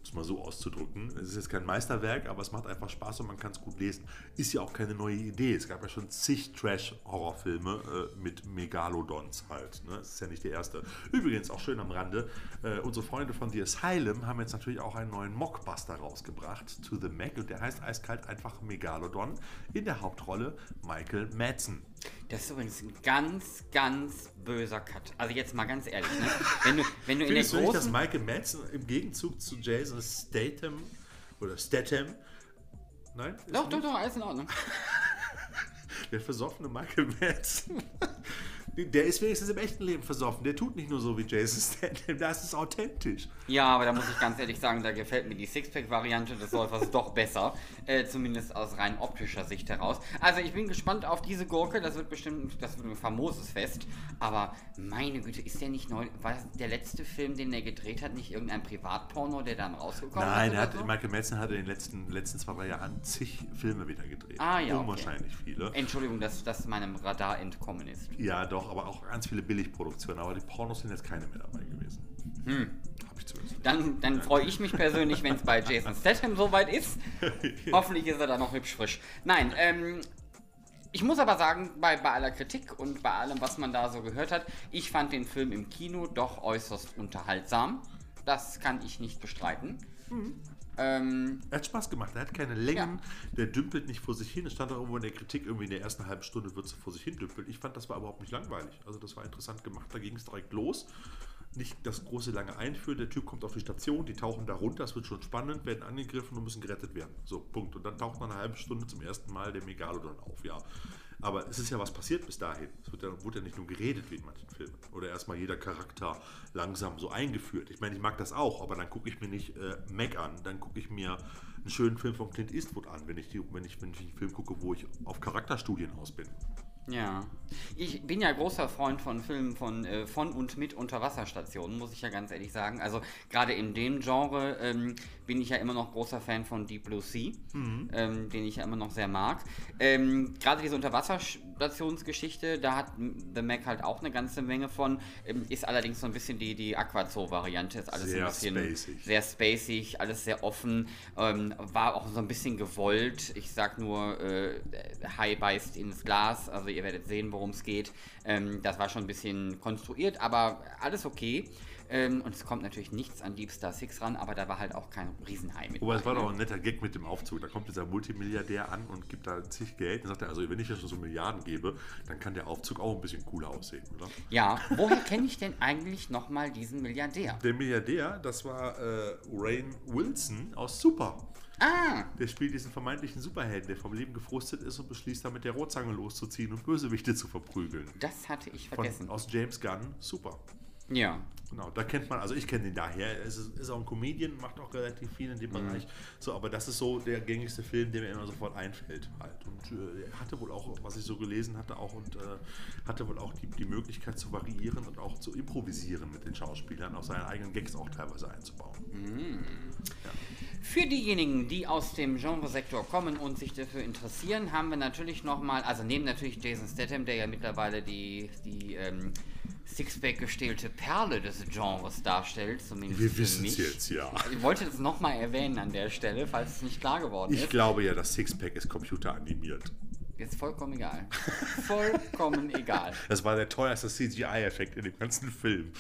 es 0.05 0.15
mal 0.15 0.25
so 0.25 0.43
auszudrücken. 0.43 1.09
Es 1.17 1.29
ist 1.29 1.37
jetzt 1.37 1.51
kein 1.51 1.65
Meisterwerk, 1.65 2.29
aber 2.29 2.43
es 2.43 2.53
macht 2.53 2.67
einfach 2.67 2.89
Spaß 2.89 3.21
und 3.21 3.27
man 3.29 3.37
kann 3.37 3.53
es 3.53 3.61
gut 3.61 3.79
lesen. 3.79 4.05
Ist 4.37 4.53
ja 4.53 4.61
auch 4.61 4.73
keine 4.73 4.95
neue 4.95 5.17
Idee. 5.17 5.55
Es 5.55 5.69
gab 5.69 5.83
ja 5.83 5.89
schon 5.89 6.11
zig 6.11 6.53
Trash-Horrorfilme 6.53 8.11
äh, 8.15 8.19
mit 8.21 8.47
Megalodons 8.47 9.45
halt. 9.49 9.83
Ne? 9.87 9.99
Das 9.99 10.15
ist 10.15 10.21
ja 10.21 10.27
nicht 10.27 10.45
der 10.45 10.53
erste. 10.53 10.83
Übrigens, 11.13 11.51
auch 11.51 11.61
schön 11.61 11.81
am 11.81 11.91
Rande, 11.91 12.29
äh, 12.63 12.79
unsere 12.81 13.05
Freunde 13.05 13.35
von 13.35 13.51
The 13.51 13.63
Asylum 13.63 14.27
haben 14.27 14.41
jetzt 14.41 14.53
natürlich 14.53 14.81
auch 14.81 14.95
einen 14.95 15.11
neuen 15.11 15.35
Mockbuster 15.35 15.95
rausgebracht, 15.95 16.83
To 16.89 16.97
the 16.97 17.09
Mac, 17.09 17.37
und 17.37 17.51
der 17.51 17.61
heißt 17.61 17.83
eiskalt 17.83 18.27
einfach 18.27 18.61
Megalodon. 18.63 19.35
In 19.73 19.85
der 19.85 20.01
Hauptrolle 20.01 20.57
Michael 20.87 21.29
Madsen. 21.37 21.83
Das 22.29 22.43
ist 22.43 22.51
übrigens 22.51 22.81
ein 22.83 22.95
ganz, 23.03 23.65
ganz 23.73 24.31
böser 24.45 24.81
Cut. 24.81 25.13
Also 25.19 25.35
jetzt 25.35 25.55
mal 25.55 25.65
ganz 25.65 25.87
ehrlich, 25.87 26.11
ne? 26.19 26.27
wenn 26.65 26.77
du, 26.79 26.85
wenn 27.07 27.19
du 27.19 27.27
in 27.27 27.35
der 27.35 27.43
großen... 27.43 27.61
Nicht, 27.61 27.75
dass 27.75 27.91
Michael 27.91 28.21
Madsen 28.21 28.61
im 28.71 28.87
Gegenzug 28.87 29.41
zu 29.41 29.57
Jason 29.57 30.01
Statham 30.01 30.83
oder 31.41 31.57
Statham 31.57 32.15
Nein? 33.15 33.37
Doch, 33.53 33.69
doch, 33.69 33.81
doch, 33.81 33.95
alles 33.95 34.17
in 34.17 34.23
Ordnung. 34.23 34.49
Der 36.11 36.21
versoffene 36.21 36.69
Michael 36.69 37.09
Madsen. 37.21 37.83
Der 38.77 39.05
ist 39.05 39.21
wenigstens 39.21 39.51
im 39.51 39.59
echten 39.59 39.85
Leben 39.85 40.03
versoffen. 40.03 40.45
Der 40.45 40.57
tut 40.57 40.77
nicht 40.77 40.89
nur 40.89 41.01
so 41.01 41.19
wie 41.19 41.23
Jason 41.23 41.61
Statham. 41.61 42.19
Das 42.19 42.43
ist 42.43 42.55
authentisch. 42.55 43.29
Ja, 43.47 43.67
aber 43.67 43.85
da 43.85 43.93
muss 43.93 44.09
ich 44.09 44.19
ganz 44.19 44.39
ehrlich 44.39 44.59
sagen, 44.59 44.83
da 44.83 44.93
gefällt 44.93 45.29
mir 45.29 45.35
die 45.35 45.47
Sixpack-Variante 45.47 46.37
des 46.37 46.51
Säufers 46.51 46.91
doch 46.91 47.11
besser. 47.11 47.55
Äh, 47.87 48.07
zumindest 48.07 48.57
aus 48.57 48.79
rein 48.79 48.99
optischer 48.99 49.45
Sicht 49.45 49.69
heraus. 49.69 49.99
Also 50.21 50.41
ich 50.41 50.53
bin 50.53 50.69
gespannt 50.69 51.05
auf 51.05 51.21
diese 51.21 51.47
Gurke. 51.47 51.81
Das 51.81 51.97
wird 51.97 52.09
bestimmt, 52.09 52.63
das 52.63 52.79
wird 52.79 52.87
ein 52.87 52.97
famoses 52.97 53.51
Fest. 53.51 53.87
Aber 54.21 54.55
meine 54.79 55.21
Güte, 55.21 55.43
ist 55.43 55.61
der 55.61 55.69
nicht 55.69 55.91
neu? 55.91 56.07
War 56.23 56.37
der 56.59 56.69
letzte 56.69 57.05
Film, 57.05 57.37
den 57.37 57.53
er 57.53 57.63
gedreht 57.63 58.03
hat, 58.03 58.15
nicht 58.15 58.33
irgendein 58.33 58.63
Privatporno, 58.63 59.43
der 59.43 59.57
dann 59.57 59.75
rausgekommen 59.75 60.27
ist? 60.27 60.53
Nein, 60.53 60.69
so? 60.73 60.85
Michael 60.85 61.11
Madsen 61.11 61.39
hat 61.39 61.51
in 61.51 61.57
den 61.57 61.67
letzten, 61.67 62.11
letzten 62.11 62.39
zwei, 62.39 62.55
drei 62.55 62.69
Jahren 62.69 63.03
zig 63.03 63.39
Filme 63.55 63.87
wieder 63.87 64.05
gedreht. 64.05 64.41
Ah 64.41 64.61
ja. 64.61 64.79
Unwahrscheinlich 64.79 65.35
okay. 65.35 65.43
viele. 65.45 65.71
Entschuldigung, 65.75 66.21
dass 66.21 66.43
das 66.43 66.67
meinem 66.67 66.97
Radar 66.97 67.39
entkommen 67.39 67.87
ist. 67.87 68.09
Ja, 68.19 68.47
doch, 68.47 68.62
aber 68.71 68.87
auch 68.87 69.03
ganz 69.09 69.27
viele 69.27 69.43
Billigproduktionen. 69.43 70.23
Aber 70.23 70.35
die 70.35 70.41
Pornos 70.41 70.81
sind 70.81 70.91
jetzt 70.91 71.05
keine 71.05 71.27
mehr 71.27 71.39
dabei 71.39 71.65
gewesen. 71.65 72.07
Hm. 72.45 72.71
Hab 73.09 73.19
ich 73.19 73.27
zumindest. 73.27 73.57
Dann, 73.63 74.01
dann 74.01 74.23
freue 74.23 74.45
ich 74.45 74.61
mich 74.61 74.73
persönlich, 74.73 75.23
wenn 75.23 75.37
es 75.37 75.43
bei 75.43 75.61
Jason 75.69 75.95
Statham 75.95 76.37
soweit 76.37 76.73
ist. 76.73 76.99
Hoffentlich 77.73 78.07
ist 78.07 78.21
er 78.21 78.27
da 78.27 78.39
noch 78.39 78.53
hübsch 78.53 78.75
frisch. 78.75 79.01
Nein, 79.25 79.53
ähm, 79.57 80.01
ich 80.93 81.03
muss 81.03 81.19
aber 81.19 81.39
sagen, 81.39 81.71
bei, 81.81 81.97
bei 81.97 82.13
aller 82.13 82.31
Kritik 82.31 82.79
und 82.79 83.03
bei 83.03 83.11
allem, 83.11 83.41
was 83.41 83.57
man 83.59 83.73
da 83.73 83.89
so 83.89 84.03
gehört 84.03 84.31
hat, 84.31 84.45
ich 84.71 84.91
fand 84.91 85.13
den 85.13 85.25
Film 85.25 85.51
im 85.51 85.71
Kino 85.71 86.07
doch 86.07 86.43
äußerst 86.43 86.99
unterhaltsam. 86.99 87.83
Das 88.25 88.61
kann 88.61 88.81
ich 88.85 89.01
nicht 89.01 89.21
bestreiten. 89.21 89.79
Mhm. 90.11 90.41
Ähm, 90.79 91.41
er 91.51 91.59
hat 91.59 91.67
Spaß 91.67 91.91
gemacht, 91.91 92.13
er 92.15 92.23
hat 92.23 92.35
keine 92.35 92.55
Längen, 92.55 92.99
ja. 92.99 93.37
der 93.37 93.47
dümpelt 93.47 93.87
nicht 93.87 94.01
vor 94.01 94.15
sich 94.15 94.31
hin. 94.31 94.47
Es 94.47 94.55
stand 94.55 94.73
auch 94.73 94.77
irgendwo 94.77 94.97
in 94.97 95.03
der 95.03 95.11
Kritik, 95.11 95.45
irgendwie 95.45 95.65
in 95.65 95.71
der 95.71 95.83
ersten 95.83 96.07
halben 96.07 96.23
Stunde 96.23 96.55
wird 96.57 96.67
es 96.67 96.73
vor 96.73 96.93
sich 96.93 97.03
hin 97.03 97.17
dümpeln. 97.17 97.49
Ich 97.49 97.59
fand, 97.59 97.77
das 97.77 97.89
war 97.89 97.99
überhaupt 97.99 98.21
nicht 98.21 98.33
langweilig. 98.33 98.81
Also 98.87 98.99
das 98.99 99.17
war 99.17 99.25
interessant 99.25 99.63
gemacht, 99.65 99.87
da 99.93 99.99
ging 99.99 100.17
es 100.17 100.25
direkt 100.25 100.53
los. 100.53 100.87
Nicht 101.55 101.77
das 101.83 102.07
große 102.07 102.31
lange 102.31 102.57
Einführen, 102.57 102.97
der 102.97 103.11
Typ 103.11 103.27
kommt 103.27 103.45
auf 103.45 103.53
die 103.53 103.61
Station, 103.61 104.07
die 104.07 104.15
tauchen 104.15 104.47
da 104.47 104.55
runter, 104.55 104.85
es 104.85 104.95
wird 104.95 105.07
schon 105.07 105.21
spannend, 105.21 105.67
werden 105.67 105.83
angegriffen 105.83 106.39
und 106.39 106.45
müssen 106.45 106.63
gerettet 106.63 106.95
werden. 106.95 107.15
So, 107.25 107.41
Punkt. 107.41 107.77
Und 107.77 107.85
dann 107.85 107.99
taucht 107.99 108.21
nach 108.21 108.31
einer 108.31 108.39
halben 108.39 108.57
Stunde 108.57 108.87
zum 108.87 109.03
ersten 109.03 109.31
Mal 109.31 109.53
der 109.53 109.63
Megalodon 109.63 110.19
auf, 110.21 110.43
ja. 110.45 110.57
Aber 111.23 111.49
es 111.49 111.59
ist 111.59 111.71
ja 111.71 111.79
was 111.79 111.93
passiert 111.93 112.27
bis 112.27 112.39
dahin. 112.39 112.69
Es 112.85 112.91
wird 112.91 113.03
ja, 113.03 113.25
wurde 113.25 113.39
ja 113.39 113.45
nicht 113.45 113.57
nur 113.57 113.67
geredet 113.67 114.11
wie 114.11 114.17
in 114.17 114.25
manchen 114.27 114.49
Filmen. 114.51 114.75
Oder 114.93 115.09
erstmal 115.09 115.39
jeder 115.39 115.57
Charakter 115.57 116.21
langsam 116.53 116.99
so 116.99 117.11
eingeführt. 117.11 117.71
Ich 117.71 117.81
meine, 117.81 117.95
ich 117.95 118.03
mag 118.03 118.19
das 118.19 118.33
auch, 118.33 118.61
aber 118.61 118.75
dann 118.75 118.91
gucke 118.91 119.09
ich 119.09 119.21
mir 119.21 119.29
nicht 119.29 119.57
äh, 119.57 119.77
Mac 119.91 120.19
an. 120.19 120.35
Dann 120.43 120.59
gucke 120.59 120.79
ich 120.81 120.91
mir 120.91 121.17
einen 121.57 121.71
schönen 121.71 121.97
Film 121.97 122.15
von 122.15 122.31
Clint 122.31 122.53
Eastwood 122.53 122.89
an, 122.89 123.07
wenn 123.07 123.17
ich, 123.17 123.29
die, 123.29 123.41
wenn, 123.53 123.65
ich, 123.65 123.81
wenn 123.81 123.93
ich 123.93 124.01
einen 124.01 124.13
Film 124.13 124.33
gucke, 124.33 124.61
wo 124.61 124.75
ich 124.75 124.85
auf 125.05 125.21
Charakterstudien 125.21 125.93
aus 125.93 126.11
bin. 126.11 126.27
Ja. 126.89 127.25
Ich 127.77 128.03
bin 128.03 128.21
ja 128.21 128.33
großer 128.33 128.69
Freund 128.69 129.01
von 129.01 129.21
Filmen 129.21 129.55
von, 129.55 129.85
äh, 129.85 130.07
von 130.07 130.33
und 130.33 130.57
mit 130.59 130.75
Unterwasserstationen, 130.75 131.79
muss 131.79 131.93
ich 131.93 132.01
ja 132.01 132.09
ganz 132.09 132.33
ehrlich 132.33 132.51
sagen. 132.51 132.81
Also 132.81 133.01
gerade 133.31 133.53
in 133.53 133.73
dem 133.75 134.01
Genre 134.01 134.57
ähm, 134.61 134.97
bin 135.33 135.41
ich 135.41 135.49
ja 135.49 135.57
immer 135.57 135.73
noch 135.73 135.93
großer 135.93 136.21
Fan 136.21 136.45
von 136.45 136.67
Deep 136.67 136.85
Blue 136.85 137.01
Sea, 137.01 137.33
mhm. 137.55 137.89
ähm, 137.95 138.29
den 138.29 138.45
ich 138.45 138.57
ja 138.57 138.65
immer 138.65 138.77
noch 138.77 138.91
sehr 138.91 139.09
mag. 139.09 139.43
Ähm, 139.81 140.35
gerade 140.39 140.61
diese 140.61 140.75
Unterwasserstationsgeschichte, 140.75 142.59
da 142.59 142.77
hat 142.77 142.93
The 143.35 143.41
Mac 143.41 143.65
halt 143.65 143.83
auch 143.83 144.01
eine 144.01 144.11
ganze 144.11 144.43
Menge 144.43 144.69
von, 144.69 145.01
ähm, 145.27 145.47
ist 145.49 145.67
allerdings 145.67 146.01
so 146.01 146.07
ein 146.07 146.13
bisschen 146.13 146.39
die, 146.39 146.55
die 146.55 146.77
Aquazoo-Variante, 146.77 147.79
ist 147.79 147.91
alles 147.91 148.11
sehr 148.11 148.27
ein 148.27 148.31
bisschen 148.31 148.57
spacig. 148.57 149.05
sehr 149.05 149.23
spacig, 149.23 150.01
alles 150.03 150.23
sehr 150.23 150.45
offen, 150.45 150.89
ähm, 151.17 151.55
war 151.57 151.97
auch 151.97 152.09
so 152.09 152.19
ein 152.19 152.29
bisschen 152.29 152.59
gewollt. 152.59 153.33
Ich 153.35 153.53
sag 153.53 153.79
nur, 153.79 154.21
äh, 154.21 154.61
High 155.17 155.39
beißt 155.39 155.79
ins 155.79 156.05
Glas, 156.05 156.51
also 156.51 156.69
ihr 156.69 156.85
werdet 156.85 157.07
sehen, 157.07 157.33
worum 157.33 157.51
es 157.51 157.63
geht. 157.63 157.91
Ähm, 158.27 158.61
das 158.61 158.79
war 158.79 158.91
schon 158.91 159.05
ein 159.05 159.07
bisschen 159.07 159.59
konstruiert, 159.63 160.21
aber 160.21 160.63
alles 160.79 161.07
okay. 161.07 161.49
Ähm, 161.91 162.23
und 162.23 162.35
es 162.35 162.45
kommt 162.45 162.63
natürlich 162.63 162.93
nichts 162.93 163.23
an 163.23 163.35
Deep 163.35 163.51
Star 163.51 163.73
6 163.73 164.01
ran, 164.01 164.17
aber 164.17 164.35
da 164.35 164.49
war 164.49 164.59
halt 164.59 164.75
auch 164.75 164.91
kein 164.91 165.15
Riesenhai 165.27 165.69
mit. 165.69 165.83
Aber 165.83 165.97
es 165.97 166.05
war 166.05 166.15
doch 166.15 166.31
ein 166.31 166.37
netter 166.37 166.59
Gag 166.59 166.83
mit 166.83 166.95
dem 166.95 167.05
Aufzug. 167.05 167.41
Da 167.41 167.49
kommt 167.49 167.69
dieser 167.69 167.87
Multimilliardär 167.87 168.71
an 168.71 168.87
und 168.87 169.09
gibt 169.09 169.27
da 169.27 169.43
zig 169.49 169.77
Geld. 169.77 170.03
Und 170.03 170.09
sagt 170.09 170.23
er, 170.23 170.29
also 170.29 170.49
wenn 170.49 170.59
ich 170.59 170.69
jetzt 170.69 170.81
so 170.81 170.97
Milliarden 170.97 171.43
gebe, 171.45 171.77
dann 172.07 172.19
kann 172.19 172.35
der 172.35 172.47
Aufzug 172.47 172.81
auch 172.81 172.95
ein 172.95 173.01
bisschen 173.01 173.25
cooler 173.25 173.49
aussehen, 173.49 173.83
oder? 173.97 174.09
Ja, 174.31 174.59
woher 174.71 174.97
kenne 174.97 175.27
ich 175.27 175.39
denn 175.39 175.55
eigentlich 175.61 176.11
nochmal 176.11 176.51
diesen 176.51 176.83
Milliardär? 176.83 177.39
Der 177.43 177.55
Milliardär, 177.55 178.19
das 178.19 178.45
war 178.45 178.79
äh, 178.79 179.17
Rain 179.33 179.75
Wilson 179.87 180.55
aus 180.55 180.81
Super. 180.81 181.17
Ah. 181.63 182.05
Der 182.19 182.27
spielt 182.27 182.53
diesen 182.53 182.73
vermeintlichen 182.73 183.23
Superhelden, 183.23 183.69
der 183.69 183.77
vom 183.77 183.93
Leben 183.93 184.13
gefrustet 184.13 184.63
ist 184.63 184.81
und 184.81 184.89
beschließt, 184.89 185.25
dann 185.25 185.33
mit 185.33 185.45
der 185.45 185.53
Rotzange 185.53 185.93
loszuziehen 185.93 186.53
und 186.53 186.65
Bösewichte 186.65 187.15
zu 187.15 187.29
verprügeln. 187.29 187.89
Das 188.01 188.29
hatte 188.29 188.51
ich 188.51 188.69
vergessen. 188.69 189.07
Von, 189.07 189.11
aus 189.15 189.27
James 189.31 189.61
Gunn, 189.61 189.95
super. 190.01 190.41
Ja. 190.95 191.21
Genau, 191.53 191.69
da 191.69 191.85
kennt 191.85 192.09
man, 192.09 192.19
also 192.19 192.35
ich 192.35 192.47
kenne 192.47 192.65
den 192.65 192.75
daher. 192.75 193.23
Es 193.27 193.37
ist, 193.37 193.59
ist, 193.59 193.69
auch 193.69 193.79
ein 193.79 193.85
Comedian, 193.85 194.39
macht 194.41 194.59
auch 194.59 194.73
relativ 194.73 195.11
viel 195.13 195.31
in 195.31 195.39
dem 195.39 195.51
mhm. 195.51 195.67
Bereich. 195.67 195.87
So, 196.19 196.33
aber 196.33 196.49
das 196.49 196.67
ist 196.67 196.79
so 196.79 196.99
der 196.99 197.21
gängigste 197.21 197.63
Film, 197.63 197.93
der 197.93 198.01
mir 198.01 198.09
immer 198.09 198.27
sofort 198.27 198.57
einfällt 198.57 199.11
halt. 199.21 199.37
Und 199.47 199.79
äh, 199.79 200.11
er 200.11 200.19
hatte 200.19 200.41
wohl 200.41 200.51
auch, 200.51 200.79
was 200.83 200.97
ich 200.97 201.05
so 201.05 201.15
gelesen 201.19 201.59
hatte, 201.59 201.77
auch 201.77 201.93
und 201.93 202.17
äh, 202.17 202.21
hatte 202.87 203.07
wohl 203.07 203.19
auch 203.19 203.35
die, 203.35 203.49
die 203.49 203.67
Möglichkeit 203.67 204.19
zu 204.19 204.33
variieren 204.33 204.79
und 204.87 204.99
auch 204.99 205.19
zu 205.19 205.35
improvisieren 205.35 206.11
mit 206.11 206.25
den 206.25 206.35
Schauspielern, 206.35 206.95
auch 206.95 207.03
seine 207.03 207.27
eigenen 207.27 207.53
Gags 207.53 207.77
auch 207.77 207.91
teilweise 207.91 208.31
einzubauen. 208.31 208.79
Mhm. 208.91 209.45
Ja. 210.05 210.11
Für 210.63 210.87
diejenigen, 210.87 211.49
die 211.49 211.67
aus 211.67 211.93
dem 211.95 212.17
Genresektor 212.17 212.87
kommen 212.87 213.17
und 213.17 213.37
sich 213.37 213.53
dafür 213.53 213.83
interessieren, 213.83 214.53
haben 214.53 214.71
wir 214.71 214.77
natürlich 214.77 215.25
nochmal, 215.25 215.63
also 215.63 215.83
neben 215.83 216.05
natürlich 216.05 216.43
Jason 216.43 216.69
Statham, 216.69 217.05
der 217.05 217.17
ja 217.17 217.27
mittlerweile 217.27 217.83
die, 217.83 218.31
die 218.45 218.75
ähm, 218.75 219.13
Sixpack 219.67 220.19
gestählte 220.19 220.69
Perle 220.71 221.21
des 221.21 221.45
Genres 221.51 222.03
darstellt, 222.05 222.63
zumindest 222.63 223.01
Wir 223.01 223.19
wissen 223.19 223.45
es 223.45 223.59
jetzt, 223.59 223.91
ja. 223.91 224.13
Ich 224.31 224.41
wollte 224.41 224.65
das 224.65 224.79
nochmal 224.79 225.17
erwähnen 225.21 225.59
an 225.59 225.73
der 225.73 225.91
Stelle, 225.91 226.29
falls 226.29 226.57
es 226.57 226.63
nicht 226.63 226.81
klar 226.81 227.01
geworden 227.01 227.33
ich 227.33 227.39
ist. 227.39 227.45
Ich 227.45 227.51
glaube 227.51 227.83
ja, 227.83 227.93
das 227.93 228.15
Sixpack 228.15 228.55
ist 228.55 228.69
computeranimiert. 228.69 229.65
Ist 230.25 230.39
vollkommen 230.39 230.75
egal. 230.75 231.07
vollkommen 231.67 232.55
egal. 232.55 232.93
Das 233.09 233.25
war 233.25 233.37
der 233.37 233.49
teuerste 233.49 233.89
CGI-Effekt 233.89 234.77
in 234.77 234.85
dem 234.85 234.99
ganzen 234.99 235.31
Film. 235.31 235.73